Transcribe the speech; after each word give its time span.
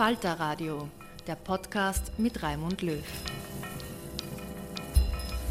Falter 0.00 0.40
Radio, 0.40 0.88
der 1.26 1.34
Podcast 1.34 2.18
mit 2.18 2.42
Raimund 2.42 2.80
Löw. 2.80 3.04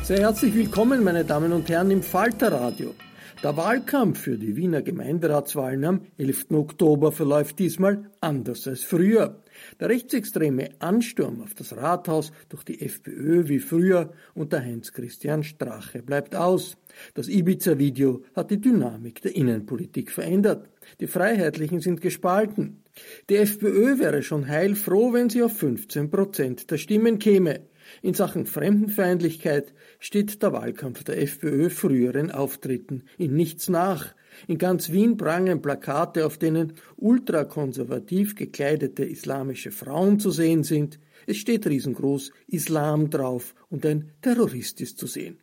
Sehr 0.01 0.21
herzlich 0.21 0.55
willkommen, 0.55 1.03
meine 1.03 1.23
Damen 1.23 1.53
und 1.53 1.69
Herren, 1.69 1.91
im 1.91 2.01
Falter 2.01 2.51
Radio. 2.53 2.95
Der 3.43 3.55
Wahlkampf 3.55 4.21
für 4.21 4.39
die 4.39 4.55
Wiener 4.55 4.81
Gemeinderatswahlen 4.81 5.85
am 5.85 6.01
11. 6.17 6.47
Oktober 6.49 7.11
verläuft 7.11 7.59
diesmal 7.59 8.09
anders 8.21 8.67
als 8.67 8.83
früher. 8.83 9.39
Der 9.79 9.89
rechtsextreme 9.89 10.69
Ansturm 10.79 11.43
auf 11.43 11.53
das 11.53 11.77
Rathaus 11.77 12.31
durch 12.49 12.63
die 12.63 12.81
FPÖ 12.81 13.47
wie 13.47 13.59
früher 13.59 14.11
unter 14.33 14.61
Heinz-Christian 14.61 15.43
Strache 15.43 16.01
bleibt 16.01 16.35
aus. 16.35 16.75
Das 17.13 17.29
Ibiza-Video 17.29 18.23
hat 18.35 18.49
die 18.49 18.59
Dynamik 18.59 19.21
der 19.21 19.35
Innenpolitik 19.35 20.11
verändert. 20.11 20.67
Die 20.99 21.07
Freiheitlichen 21.07 21.79
sind 21.79 22.01
gespalten. 22.01 22.83
Die 23.29 23.37
FPÖ 23.37 23.99
wäre 23.99 24.23
schon 24.23 24.47
heilfroh, 24.47 25.13
wenn 25.13 25.29
sie 25.29 25.43
auf 25.43 25.57
15 25.57 26.09
Prozent 26.09 26.71
der 26.71 26.77
Stimmen 26.77 27.19
käme. 27.19 27.61
In 28.01 28.13
Sachen 28.13 28.45
Fremdenfeindlichkeit 28.45 29.73
steht 29.99 30.41
der 30.43 30.53
Wahlkampf 30.53 31.03
der 31.03 31.21
FPÖ 31.21 31.69
früheren 31.69 32.31
Auftritten 32.31 33.03
in 33.17 33.35
nichts 33.35 33.69
nach. 33.69 34.13
In 34.47 34.57
ganz 34.57 34.91
Wien 34.91 35.17
prangen 35.17 35.61
Plakate, 35.61 36.25
auf 36.25 36.37
denen 36.37 36.73
ultrakonservativ 36.97 38.35
gekleidete 38.35 39.03
islamische 39.03 39.71
Frauen 39.71 40.19
zu 40.19 40.31
sehen 40.31 40.63
sind. 40.63 40.99
Es 41.25 41.37
steht 41.37 41.67
riesengroß 41.67 42.31
Islam 42.47 43.09
drauf 43.09 43.55
und 43.69 43.85
ein 43.85 44.11
Terrorist 44.21 44.81
ist 44.81 44.97
zu 44.97 45.07
sehen. 45.07 45.39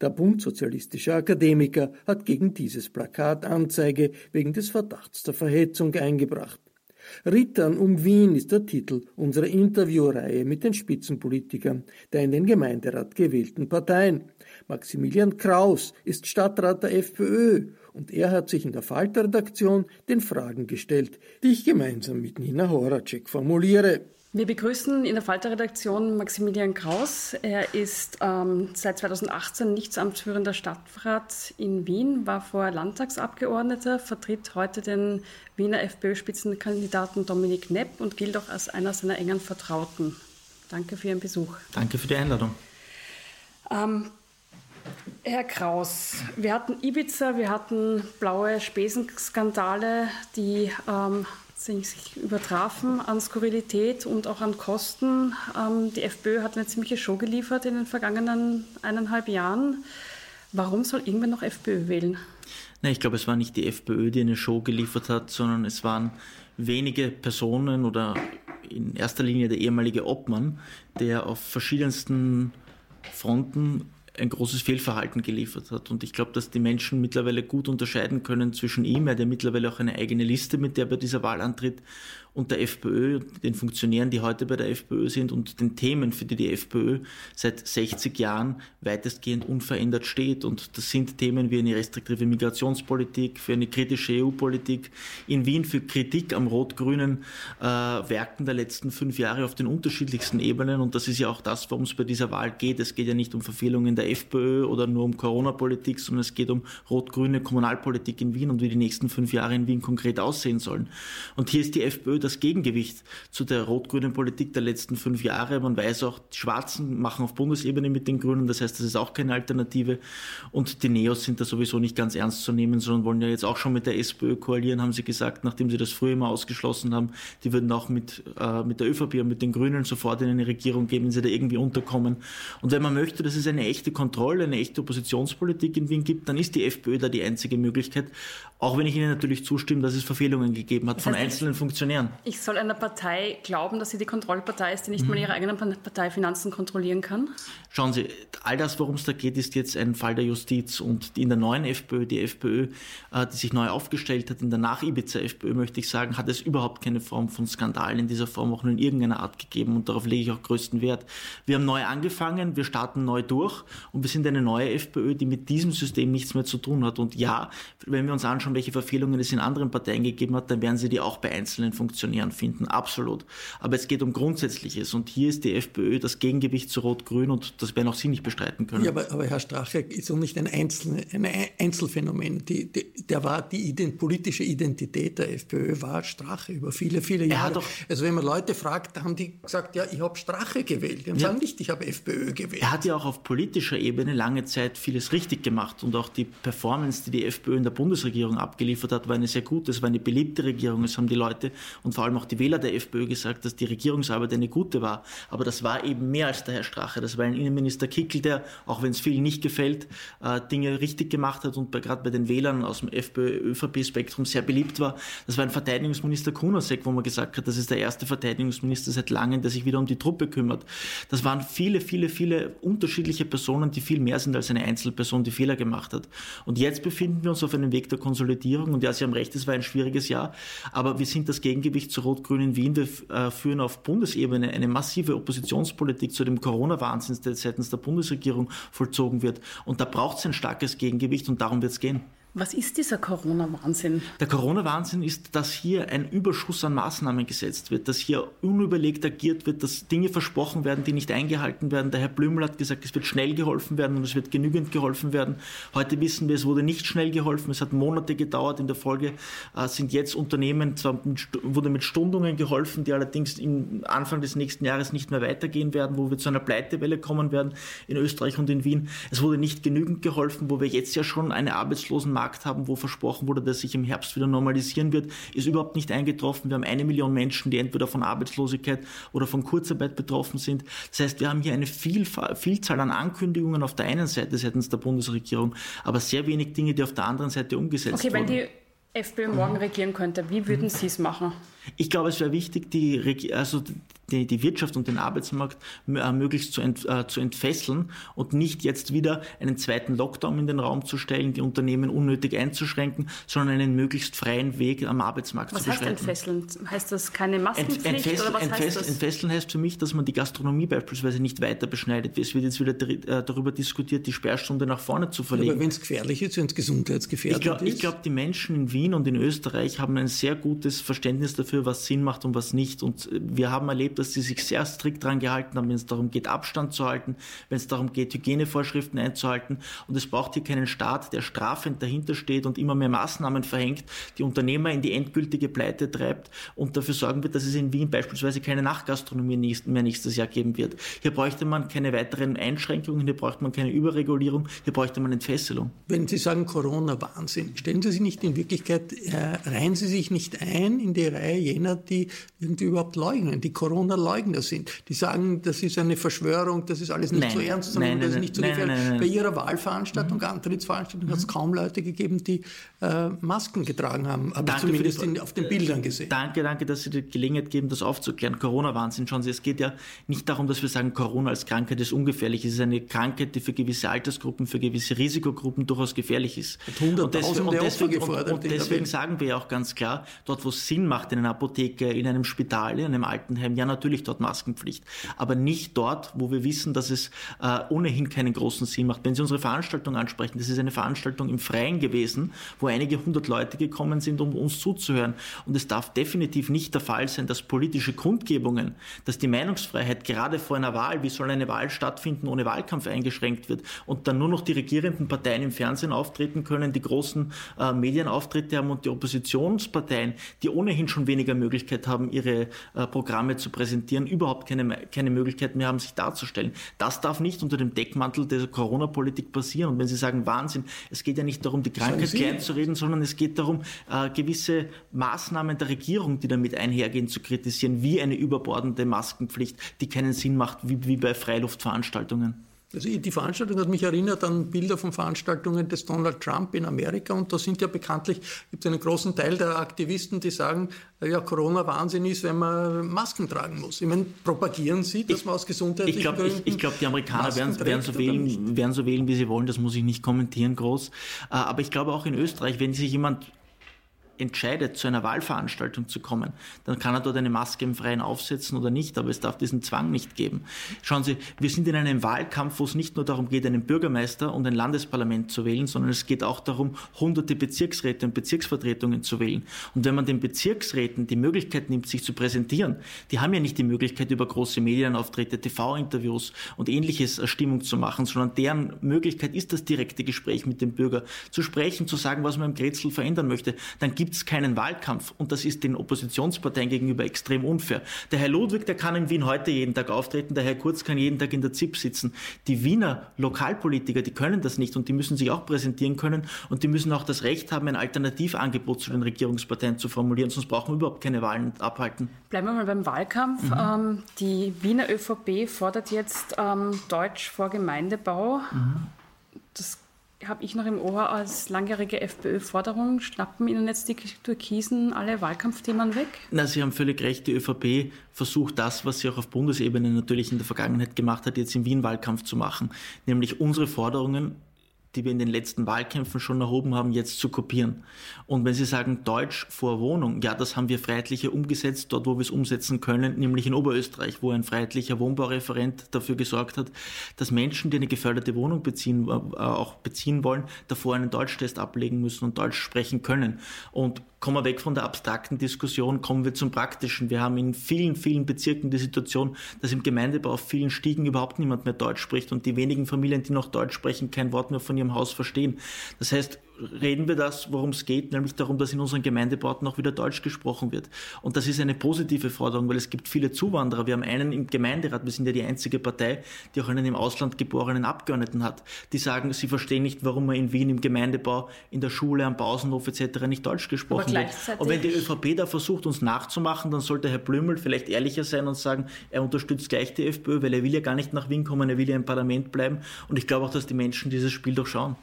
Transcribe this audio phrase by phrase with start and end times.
[0.00, 6.60] Der Bund sozialistischer Akademiker hat gegen dieses Plakat Anzeige wegen des Verdachts der Verhetzung eingebracht.
[7.24, 13.14] Rittern um Wien ist der Titel unserer Interviewreihe mit den Spitzenpolitikern der in den Gemeinderat
[13.14, 14.24] gewählten Parteien.
[14.68, 20.66] Maximilian Kraus ist Stadtrat der FPÖ und er hat sich in der Falter-Redaktion den Fragen
[20.66, 24.02] gestellt, die ich gemeinsam mit Nina Horacek formuliere.
[24.32, 27.34] Wir begrüßen in der Falter-Redaktion Maximilian Kraus.
[27.42, 35.24] Er ist ähm, seit 2018 nichtsamtsführender Stadtrat in Wien, war vorher Landtagsabgeordneter, vertritt heute den
[35.56, 40.14] Wiener FPÖ-Spitzenkandidaten Dominik Nepp und gilt auch als einer seiner engen Vertrauten.
[40.68, 41.56] Danke für Ihren Besuch.
[41.72, 42.54] Danke für die Einladung.
[43.68, 44.12] Ähm,
[45.24, 51.26] Herr Kraus, wir hatten Ibiza, wir hatten blaue Spesenskandale, die ähm,
[51.60, 55.34] sich übertrafen an Skurrilität und auch an Kosten.
[55.54, 59.84] Ähm, die FPÖ hat eine ziemliche Show geliefert in den vergangenen eineinhalb Jahren.
[60.52, 62.16] Warum soll irgendwer noch FPÖ wählen?
[62.80, 65.84] Nein, ich glaube, es war nicht die FPÖ, die eine Show geliefert hat, sondern es
[65.84, 66.12] waren
[66.56, 68.14] wenige Personen oder
[68.68, 70.58] in erster Linie der ehemalige Obmann,
[70.98, 72.52] der auf verschiedensten
[73.12, 75.90] Fronten ein großes Fehlverhalten geliefert hat.
[75.90, 79.26] Und ich glaube, dass die Menschen mittlerweile gut unterscheiden können zwischen ihm, er hat ja
[79.26, 81.82] mittlerweile auch eine eigene Liste, mit der er bei dieser Wahl antritt,
[82.32, 86.24] und der FPÖ, den Funktionären, die heute bei der FPÖ sind und den Themen, für
[86.24, 87.00] die die FPÖ
[87.34, 90.44] seit 60 Jahren weitestgehend unverändert steht.
[90.44, 94.90] Und das sind Themen wie eine restriktive Migrationspolitik, für eine kritische EU-Politik,
[95.26, 97.24] in Wien für Kritik am rot-grünen
[97.60, 100.80] äh, Werken der letzten fünf Jahre auf den unterschiedlichsten Ebenen.
[100.80, 102.78] Und das ist ja auch das, worum es bei dieser Wahl geht.
[102.78, 106.50] Es geht ja nicht um Verfehlungen der FPÖ oder nur um Corona-Politik, sondern es geht
[106.50, 110.60] um rot-grüne Kommunalpolitik in Wien und wie die nächsten fünf Jahre in Wien konkret aussehen
[110.60, 110.88] sollen.
[111.34, 115.60] Und hier ist die FPÖ das Gegengewicht zu der rot-grünen Politik der letzten fünf Jahre.
[115.60, 118.96] Man weiß auch, die Schwarzen machen auf Bundesebene mit den Grünen, das heißt, das ist
[118.96, 119.98] auch keine Alternative.
[120.52, 123.44] Und die Neos sind da sowieso nicht ganz ernst zu nehmen, sondern wollen ja jetzt
[123.44, 126.94] auch schon mit der SPÖ koalieren, haben sie gesagt, nachdem sie das früher immer ausgeschlossen
[126.94, 127.10] haben.
[127.44, 130.46] Die würden auch mit, äh, mit der ÖVP und mit den Grünen sofort in eine
[130.46, 132.16] Regierung gehen, wenn sie da irgendwie unterkommen.
[132.60, 136.28] Und wenn man möchte, dass es eine echte Kontrolle, eine echte Oppositionspolitik in Wien gibt,
[136.28, 138.06] dann ist die FPÖ da die einzige Möglichkeit.
[138.58, 141.54] Auch wenn ich Ihnen natürlich zustimme, dass es Verfehlungen gegeben hat das heißt, von einzelnen
[141.54, 142.09] Funktionären.
[142.24, 145.10] Ich soll einer Partei glauben, dass sie die Kontrollpartei ist, die nicht mhm.
[145.10, 147.30] mal ihre eigenen Parteifinanzen kontrollieren kann?
[147.70, 148.08] Schauen Sie,
[148.42, 150.80] all das, worum es da geht, ist jetzt ein Fall der Justiz.
[150.80, 152.68] Und in der neuen FPÖ, die FPÖ,
[153.12, 156.82] äh, die sich neu aufgestellt hat, in der Nach-Ibiza-FPÖ, möchte ich sagen, hat es überhaupt
[156.82, 159.76] keine Form von Skandal in dieser Form auch nur in irgendeiner Art gegeben.
[159.76, 161.04] Und darauf lege ich auch größten Wert.
[161.46, 163.62] Wir haben neu angefangen, wir starten neu durch
[163.92, 166.98] und wir sind eine neue FPÖ, die mit diesem System nichts mehr zu tun hat.
[166.98, 167.50] Und ja,
[167.86, 170.88] wenn wir uns anschauen, welche Verfehlungen es in anderen Parteien gegeben hat, dann werden Sie
[170.88, 172.66] die auch bei einzelnen Funktionären finden.
[172.66, 173.24] Absolut.
[173.60, 174.94] Aber es geht um Grundsätzliches.
[174.94, 178.22] Und hier ist die FPÖ das Gegengewicht zu Rot-Grün und das werden auch Sie nicht
[178.22, 178.84] bestreiten können.
[178.84, 181.26] Ja, aber, aber Herr Strache ist auch nicht ein, Einzel, ein
[181.58, 182.44] Einzelfänomen.
[182.44, 187.54] Die, die, der war die politische Identität der FPÖ war Strache über viele, viele Jahre.
[187.54, 191.06] Doch, also wenn man Leute fragt, haben die gesagt, ja, ich habe Strache gewählt.
[191.06, 192.62] Die haben ja, sagen nicht, ich habe FPÖ gewählt.
[192.62, 196.24] Er hat ja auch auf politischer Ebene lange Zeit vieles richtig gemacht und auch die
[196.24, 199.88] Performance, die die FPÖ in der Bundesregierung abgeliefert hat, war eine sehr gute, es war
[199.88, 200.84] eine beliebte Regierung.
[200.84, 203.64] Es haben die Leute und vor allem auch die Wähler der FPÖ gesagt, dass die
[203.64, 205.04] Regierungsarbeit eine gute war.
[205.28, 207.00] Aber das war eben mehr als der Herr Strache.
[207.00, 209.86] Das war ein Innenminister Kickel, der, auch wenn es vielen nicht gefällt,
[210.22, 214.80] äh, Dinge richtig gemacht hat und gerade bei den Wählern aus dem FPÖ-ÖVP-Spektrum sehr beliebt
[214.80, 214.96] war.
[215.26, 219.10] Das war ein Verteidigungsminister Kunasek, wo man gesagt hat, das ist der erste Verteidigungsminister seit
[219.10, 220.64] langem, der sich wieder um die Truppe kümmert.
[221.08, 225.30] Das waren viele, viele, viele unterschiedliche Personen, die viel mehr sind als eine Einzelperson, die
[225.30, 226.08] Fehler gemacht hat.
[226.44, 228.74] Und jetzt befinden wir uns auf einem Weg der Konsolidierung.
[228.74, 230.32] Und ja, Sie haben recht, es war ein schwieriges Jahr.
[230.72, 232.76] Aber wir sind das Gegengewicht zu Rot-Grün in Wien.
[232.76, 238.50] Wir äh, führen auf Bundesebene eine massive Oppositionspolitik zu dem Corona-Wahnsinn, der seitens der Bundesregierung
[238.72, 239.40] vollzogen wird.
[239.64, 242.02] Und da braucht es ein starkes Gegengewicht und darum wird es gehen.
[242.32, 244.02] Was ist dieser Corona-Wahnsinn?
[244.20, 249.46] Der Corona-Wahnsinn ist, dass hier ein Überschuss an Maßnahmen gesetzt wird, dass hier unüberlegt agiert
[249.46, 251.90] wird, dass Dinge versprochen werden, die nicht eingehalten werden.
[251.90, 255.12] Der Herr Blümel hat gesagt, es wird schnell geholfen werden und es wird genügend geholfen
[255.12, 255.36] werden.
[255.74, 257.50] Heute wissen wir, es wurde nicht schnell geholfen.
[257.50, 258.60] Es hat Monate gedauert.
[258.60, 259.14] In der Folge
[259.56, 261.00] äh, sind jetzt Unternehmen, zwar
[261.42, 265.96] wurde mit Stundungen geholfen, die allerdings im Anfang des nächsten Jahres nicht mehr weitergehen werden,
[265.96, 267.54] wo wir zu einer Pleitewelle kommen werden
[267.88, 268.88] in Österreich und in Wien.
[269.10, 272.76] Es wurde nicht genügend geholfen, wo wir jetzt ja schon eine Arbeitslosen Markt haben, wo
[272.76, 276.50] versprochen wurde, dass sich im Herbst wieder normalisieren wird, ist überhaupt nicht eingetroffen.
[276.50, 278.80] Wir haben eine Million Menschen, die entweder von Arbeitslosigkeit
[279.12, 280.64] oder von Kurzarbeit betroffen sind.
[280.90, 284.76] Das heißt, wir haben hier eine Vielzahl an Ankündigungen auf der einen Seite seitens der
[284.76, 288.24] Bundesregierung, aber sehr wenig Dinge, die auf der anderen Seite umgesetzt okay, wurden.
[288.24, 291.32] Okay, wenn die FPÖ morgen regieren könnte, wie würden Sie es machen?
[291.76, 293.62] Ich glaube, es wäre wichtig, die, also
[294.10, 295.56] die, die Wirtschaft und den Arbeitsmarkt
[295.88, 300.46] äh, möglichst zu, ent, äh, zu entfesseln und nicht jetzt wieder einen zweiten Lockdown in
[300.46, 305.52] den Raum zu stellen, die Unternehmen unnötig einzuschränken, sondern einen möglichst freien Weg am Arbeitsmarkt
[305.52, 305.98] was zu beschreiten.
[306.00, 306.70] Was heißt entfesseln?
[306.70, 308.88] Heißt das keine Maskenpflicht Ent, entfesseln, oder was entfesseln, heißt das?
[308.88, 312.18] Entfesseln heißt für mich, dass man die Gastronomie beispielsweise nicht weiter beschneidet.
[312.18, 315.52] Es wird jetzt wieder äh, darüber diskutiert, die Sperrstunde nach vorne zu verlegen.
[315.52, 317.74] aber wenn es gefährlich ist, wenn es gesundheitsgefährdend ich glaub, ist?
[317.74, 321.49] Ich glaube, die Menschen in Wien und in Österreich haben ein sehr gutes Verständnis dafür,
[321.52, 322.82] was Sinn macht und was nicht.
[322.82, 326.10] Und wir haben erlebt, dass sie sich sehr strikt daran gehalten haben, wenn es darum
[326.10, 327.16] geht, Abstand zu halten,
[327.48, 329.58] wenn es darum geht, Hygienevorschriften einzuhalten.
[329.88, 333.84] Und es braucht hier keinen Staat, der strafend dahinter steht und immer mehr Maßnahmen verhängt,
[334.18, 337.90] die Unternehmer in die endgültige Pleite treibt und dafür sorgen wird, dass es in Wien
[337.90, 340.76] beispielsweise keine Nachtgastronomie mehr nächstes Jahr geben wird.
[341.02, 345.70] Hier bräuchte man keine weiteren Einschränkungen, hier bräuchte man keine Überregulierung, hier bräuchte man Entfesselung.
[345.88, 350.40] Wenn Sie sagen Corona-Wahnsinn, stellen Sie sich nicht in Wirklichkeit, äh, reihen Sie sich nicht
[350.42, 355.62] ein in die Reihe jener, die irgendwie überhaupt leugnen, die Corona-Leugner sind die sagen, das
[355.62, 358.36] ist eine Verschwörung, das ist alles nicht nein, so ernst, sondern nein, das ist nicht
[358.36, 358.98] so gefährlich.
[358.98, 360.24] Bei ihrer Wahlveranstaltung, mhm.
[360.24, 361.12] Antrittsveranstaltung, mhm.
[361.12, 362.42] hat es kaum Leute gegeben, die
[362.80, 366.08] äh, Masken getragen haben, aber zumindest in, auf den Bildern gesehen.
[366.08, 368.38] Danke, danke, dass Sie die Gelegenheit geben, das aufzuklären.
[368.38, 369.74] Corona-Wahnsinn, schauen Sie, es geht ja
[370.06, 372.44] nicht darum, dass wir sagen, Corona als Krankheit ist ungefährlich.
[372.44, 376.58] Es ist eine Krankheit, die für gewisse Altersgruppen, für gewisse Risikogruppen durchaus gefährlich ist.
[376.80, 380.44] Und, und deswegen, und deswegen, und, und deswegen sagen wir ja auch ganz klar, dort
[380.44, 384.02] wo es Sinn macht, einen einer Apotheke, in einem Spital, in einem Altenheim, ja natürlich
[384.04, 384.84] dort Maskenpflicht.
[385.16, 387.10] Aber nicht dort, wo wir wissen, dass es
[387.40, 389.04] äh, ohnehin keinen großen Sinn macht.
[389.04, 393.28] Wenn Sie unsere Veranstaltung ansprechen, das ist eine Veranstaltung im Freien gewesen, wo einige hundert
[393.28, 395.14] Leute gekommen sind, um uns zuzuhören.
[395.46, 400.38] Und es darf definitiv nicht der Fall sein, dass politische Kundgebungen, dass die Meinungsfreiheit gerade
[400.38, 404.28] vor einer Wahl, wie soll eine Wahl stattfinden, ohne Wahlkampf eingeschränkt wird und dann nur
[404.28, 408.88] noch die regierenden Parteien im Fernsehen auftreten können, die großen äh, Medienauftritte haben und die
[408.88, 415.10] Oppositionsparteien, die ohnehin schon weniger Möglichkeit haben, ihre äh, Programme zu präsentieren, überhaupt keine, keine
[415.10, 416.52] Möglichkeit mehr haben, sich darzustellen.
[416.78, 419.72] Das darf nicht unter dem Deckmantel der Corona-Politik passieren.
[419.72, 422.74] Und wenn Sie sagen Wahnsinn, es geht ja nicht darum, die Krankheit klein zu reden,
[422.74, 423.60] sondern es geht darum,
[423.90, 429.88] äh, gewisse Maßnahmen der Regierung, die damit einhergehen, zu kritisieren, wie eine überbordende Maskenpflicht, die
[429.88, 432.49] keinen Sinn macht, wie, wie bei Freiluftveranstaltungen.
[432.72, 437.14] Also die Veranstaltung hat mich erinnert an Bilder von Veranstaltungen des Donald Trump in Amerika
[437.14, 438.20] und da sind ja bekanntlich,
[438.52, 440.68] gibt es einen großen Teil der Aktivisten, die sagen,
[441.00, 443.80] ja, Corona Wahnsinn ist, wenn man Masken tragen muss.
[443.80, 446.86] Ich meine, propagieren Sie, dass man aus gesundheitlichen ich glaub, Gründen Ich, ich glaube, die
[446.86, 450.02] Amerikaner werden, werden, so wählen, werden so wählen, wie sie wollen, das muss ich nicht
[450.04, 450.88] kommentieren groß.
[450.88, 453.26] Äh, aber ich glaube auch in Österreich, wenn sich jemand
[454.20, 456.32] entscheidet, zu einer Wahlveranstaltung zu kommen,
[456.64, 459.62] dann kann er dort eine Maske im Freien aufsetzen oder nicht, aber es darf diesen
[459.62, 460.42] Zwang nicht geben.
[460.82, 464.34] Schauen Sie, wir sind in einem Wahlkampf, wo es nicht nur darum geht, einen Bürgermeister
[464.34, 469.20] und ein Landesparlament zu wählen, sondern es geht auch darum, hunderte Bezirksräte und Bezirksvertretungen zu
[469.20, 469.44] wählen.
[469.74, 472.76] Und wenn man den Bezirksräten die Möglichkeit nimmt, sich zu präsentieren,
[473.10, 478.06] die haben ja nicht die Möglichkeit, über große Medienauftritte, TV-Interviews und ähnliches Stimmung zu machen,
[478.06, 482.38] sondern deren Möglichkeit ist das direkte Gespräch mit dem Bürger, zu sprechen, zu sagen, was
[482.38, 483.54] man im Grätzl verändern möchte.
[483.78, 487.80] Dann gibt gibt es keinen Wahlkampf und das ist den Oppositionsparteien gegenüber extrem unfair.
[488.10, 490.98] Der Herr Ludwig, der kann in Wien heute jeden Tag auftreten, der Herr Kurz kann
[490.98, 492.12] jeden Tag in der ZIP sitzen.
[492.48, 496.64] Die Wiener Lokalpolitiker, die können das nicht und die müssen sich auch präsentieren können und
[496.64, 500.72] die müssen auch das Recht haben, ein Alternativangebot zu den Regierungsparteien zu formulieren, sonst brauchen
[500.72, 502.08] wir überhaupt keine Wahlen abhalten.
[502.30, 503.44] Bleiben wir mal beim Wahlkampf.
[503.44, 503.56] Mhm.
[503.60, 508.40] Ähm, die Wiener ÖVP fordert jetzt ähm, Deutsch vor Gemeindebau.
[508.50, 508.88] Mhm.
[510.26, 515.94] Habe ich noch im Ohr als langjährige FPÖ-Forderung, schnappen Ihnen jetzt die Türkisen alle Wahlkampfthemen
[515.94, 516.08] weg?
[516.30, 517.26] Na, Sie haben völlig recht.
[517.26, 521.38] Die ÖVP versucht das, was sie auch auf Bundesebene natürlich in der Vergangenheit gemacht hat,
[521.38, 522.70] jetzt im Wien-Wahlkampf zu machen.
[523.06, 524.36] Nämlich unsere Forderungen
[524.94, 527.84] die wir in den letzten Wahlkämpfen schon erhoben haben, jetzt zu kopieren.
[528.26, 532.16] Und wenn Sie sagen Deutsch vor Wohnung, ja, das haben wir Freiheitliche umgesetzt, dort wo
[532.16, 536.72] wir es umsetzen können, nämlich in Oberösterreich, wo ein freiheitlicher Wohnbaureferent dafür gesorgt hat,
[537.16, 542.00] dass Menschen, die eine geförderte Wohnung beziehen, äh, auch beziehen wollen, davor einen Deutschtest ablegen
[542.00, 543.38] müssen und Deutsch sprechen können.
[543.72, 547.08] Und kommen wir weg von der abstrakten Diskussion, kommen wir zum Praktischen.
[547.08, 551.38] Wir haben in vielen, vielen Bezirken die Situation, dass im Gemeindebau auf vielen Stiegen überhaupt
[551.38, 554.60] niemand mehr Deutsch spricht und die wenigen Familien, die noch Deutsch sprechen, kein Wort mehr
[554.60, 555.58] von ihrem Haus verstehen.
[555.98, 556.38] Das heißt,
[556.80, 560.22] reden wir das, worum es geht, nämlich darum, dass in unseren Gemeindebauten auch wieder Deutsch
[560.22, 560.88] gesprochen wird.
[561.22, 563.86] Und das ist eine positive Forderung, weil es gibt viele Zuwanderer.
[563.86, 566.22] Wir haben einen im Gemeinderat, wir sind ja die einzige Partei,
[566.54, 568.62] die auch einen im Ausland geborenen Abgeordneten hat,
[568.92, 572.36] die sagen, sie verstehen nicht, warum man in Wien im Gemeindebau, in der Schule, am
[572.36, 573.26] Pausenhof etc.
[573.26, 574.28] nicht Deutsch gesprochen wird.
[574.58, 578.46] Und wenn die ÖVP da versucht, uns nachzumachen, dann sollte Herr Blümel vielleicht ehrlicher sein
[578.46, 581.44] und sagen, er unterstützt gleich die FPÖ, weil er will ja gar nicht nach Wien
[581.44, 582.78] kommen, er will ja im Parlament bleiben.
[583.08, 584.96] Und ich glaube auch, dass die Menschen dieses Spiel durchschauen.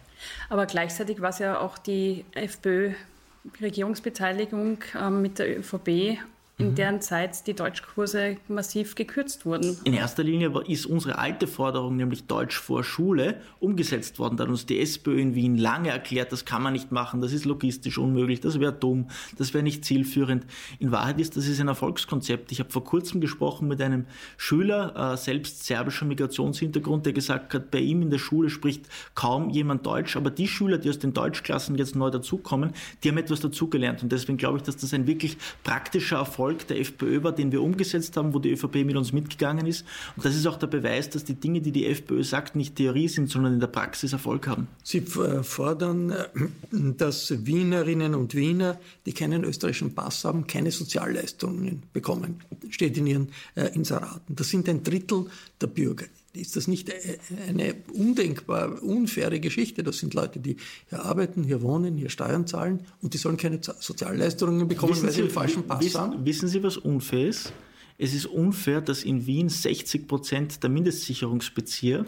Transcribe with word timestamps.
Aber 0.50 0.66
gleichzeitig 0.66 1.22
war 1.22 1.30
es 1.30 1.40
ja 1.40 1.60
auch 1.60 1.78
die 1.78 2.26
FPÖ-Regierungsbeteiligung 2.34 4.80
ähm, 5.00 5.22
mit 5.22 5.40
der 5.40 5.58
ÖVP 5.60 6.18
in 6.60 6.70
mhm. 6.70 6.76
deren 6.76 7.02
Zeit 7.02 7.46
die 7.46 7.54
Deutschkurse 7.54 8.38
massiv 8.48 8.96
gekürzt 8.96 9.46
wurden. 9.46 9.78
In 9.84 9.94
erster 9.94 10.24
Linie 10.24 10.52
ist 10.68 10.88
unsere 10.88 11.20
alte 11.20 11.46
Forderung, 11.46 11.96
nämlich 11.96 12.26
Deutsch 12.26 12.58
vor 12.58 12.84
Schule, 12.84 13.40
umgesetzt 13.60 14.18
worden. 14.18 14.38
Da 14.38 14.44
hat 14.44 14.50
uns 14.50 14.66
die 14.66 14.80
SPÖ 14.80 15.20
in 15.20 15.36
Wien 15.36 15.56
lange 15.56 15.90
erklärt, 15.90 16.32
das 16.32 16.46
kann 16.46 16.64
man 16.64 16.74
nicht 16.74 16.92
machen, 16.92 17.22
das 17.22 17.32
ist 17.32 17.46
logistisch 17.46 18.00
unmöglich, 18.00 18.42
das 18.42 18.60
wäre 18.60 18.74
dumm, 18.74 19.08
das 19.38 19.54
wäre 19.54 19.64
nicht 19.64 19.86
zielführend. 19.86 20.48
In 20.80 20.92
Wahrheit 20.92 21.20
ist 21.20 21.38
das 21.38 21.48
ist 21.48 21.60
ein 21.62 21.68
Erfolgskonzept. 21.68 22.52
Ich 22.52 22.60
habe 22.60 22.72
vor 22.72 22.84
kurzem 22.84 23.22
gesprochen 23.22 23.68
mit 23.68 23.80
einem 23.80 24.06
Schüler, 24.38 25.14
äh, 25.14 25.18
selbst 25.18 25.64
serbischer 25.66 26.06
Migrationshintergrund, 26.06 27.06
der 27.06 27.14
gesagt 27.14 27.54
hat, 27.54 27.70
bei 27.70 27.80
ihm 27.80 28.02
in 28.02 28.10
der 28.10 28.18
Schule 28.18 28.50
spricht 28.50 28.88
kaum 29.14 29.52
jemand 29.52 29.86
Deutsch, 29.86 30.16
aber 30.16 30.32
die 30.32 30.48
Schüler, 30.48 30.80
die 30.80 30.90
aus 30.90 30.98
den 30.98 31.14
Deutschklassen 31.14 31.76
jetzt 31.76 31.96
neu 31.96 32.10
dazukommen, 32.10 32.72
die 33.04 33.10
haben 33.10 33.18
etwas 33.20 33.42
dazugelernt. 33.42 34.02
Und 34.02 34.12
deswegen 34.12 34.40
glaube 34.40 34.58
ich, 34.58 34.64
dass 34.64 34.78
das 34.78 34.92
ein 34.96 35.06
wirklich 35.06 35.38
praktischer 35.64 36.18
Erfolg 36.18 36.47
Erfolg 36.48 36.68
der 36.68 36.80
FPÖ 36.80 37.24
war, 37.24 37.34
den 37.34 37.52
wir 37.52 37.62
umgesetzt 37.62 38.16
haben, 38.16 38.34
wo 38.34 38.40
die 38.40 38.52
ÖVP 38.52 38.86
mit 38.86 38.96
uns 38.96 39.12
mitgegangen 39.12 39.68
ist. 39.68 39.86
Und 40.16 40.26
das 40.26 40.34
ist 40.34 40.48
auch 40.48 40.58
der 40.58 40.68
Beweis, 40.68 41.10
dass 41.10 41.26
die 41.26 41.34
Dinge, 41.34 41.60
die 41.60 41.74
die 41.74 41.86
FPÖ 41.86 42.24
sagt, 42.24 42.56
nicht 42.56 42.78
Theorie 42.78 43.10
sind, 43.10 43.30
sondern 43.30 43.56
in 43.56 43.60
der 43.60 43.68
Praxis 43.68 44.14
Erfolg 44.14 44.48
haben. 44.48 44.68
Sie 44.82 45.02
fordern, 45.02 46.12
äh, 46.12 46.26
dass 46.72 47.46
Wienerinnen 47.46 48.16
und 48.16 48.34
Wiener, 48.34 48.80
die 49.06 49.12
keinen 49.12 49.44
österreichischen 49.44 49.94
Pass 49.94 50.24
haben, 50.24 50.48
keine 50.48 50.72
Sozialleistungen 50.72 51.84
bekommen. 51.92 52.40
Steht 52.70 52.98
in 52.98 53.08
ihren 53.08 53.28
äh, 53.56 53.68
Inseraten. 53.74 54.34
Das 54.34 54.48
sind 54.48 54.70
ein 54.70 54.84
Drittel 54.84 55.26
der 55.60 55.68
Bürger 55.68 56.06
ist 56.40 56.56
das 56.56 56.68
nicht 56.68 56.90
äh, 56.90 57.18
eine 57.48 57.76
undenkbar 57.94 58.82
unfaire 58.84 59.40
Geschichte? 59.40 59.84
Das 59.84 59.98
sind 59.98 60.14
Leute, 60.14 60.40
die 60.40 60.58
hier 60.90 61.04
arbeiten, 61.04 61.44
hier 61.44 61.62
wohnen, 61.62 61.98
hier 61.98 62.10
Steuern 62.10 62.48
zahlen 62.48 62.82
und 63.02 63.14
die 63.14 63.18
sollen 63.18 63.38
keine 63.38 63.60
Sozialleistungen 63.62 64.68
bekommen, 64.68 64.94
wissen 64.94 65.06
weil 65.06 65.14
sie, 65.14 65.22
den 65.22 65.32
falschen 65.32 65.64
Pass 65.64 65.84
wissen, 65.84 66.00
haben. 66.00 66.26
Wissen 66.26 66.48
Sie, 66.48 66.64
was 66.64 66.78
unfair 66.78 67.28
ist? 67.28 67.54
Es 67.98 68.14
ist 68.14 68.28
unfair, 68.28 68.82
dass 68.82 69.04
in 69.04 69.26
Wien 69.26 69.50
60 69.50 70.08
Prozent 70.08 70.64
der 70.64 70.70
Mindestsicherungsbezieher 70.70 72.06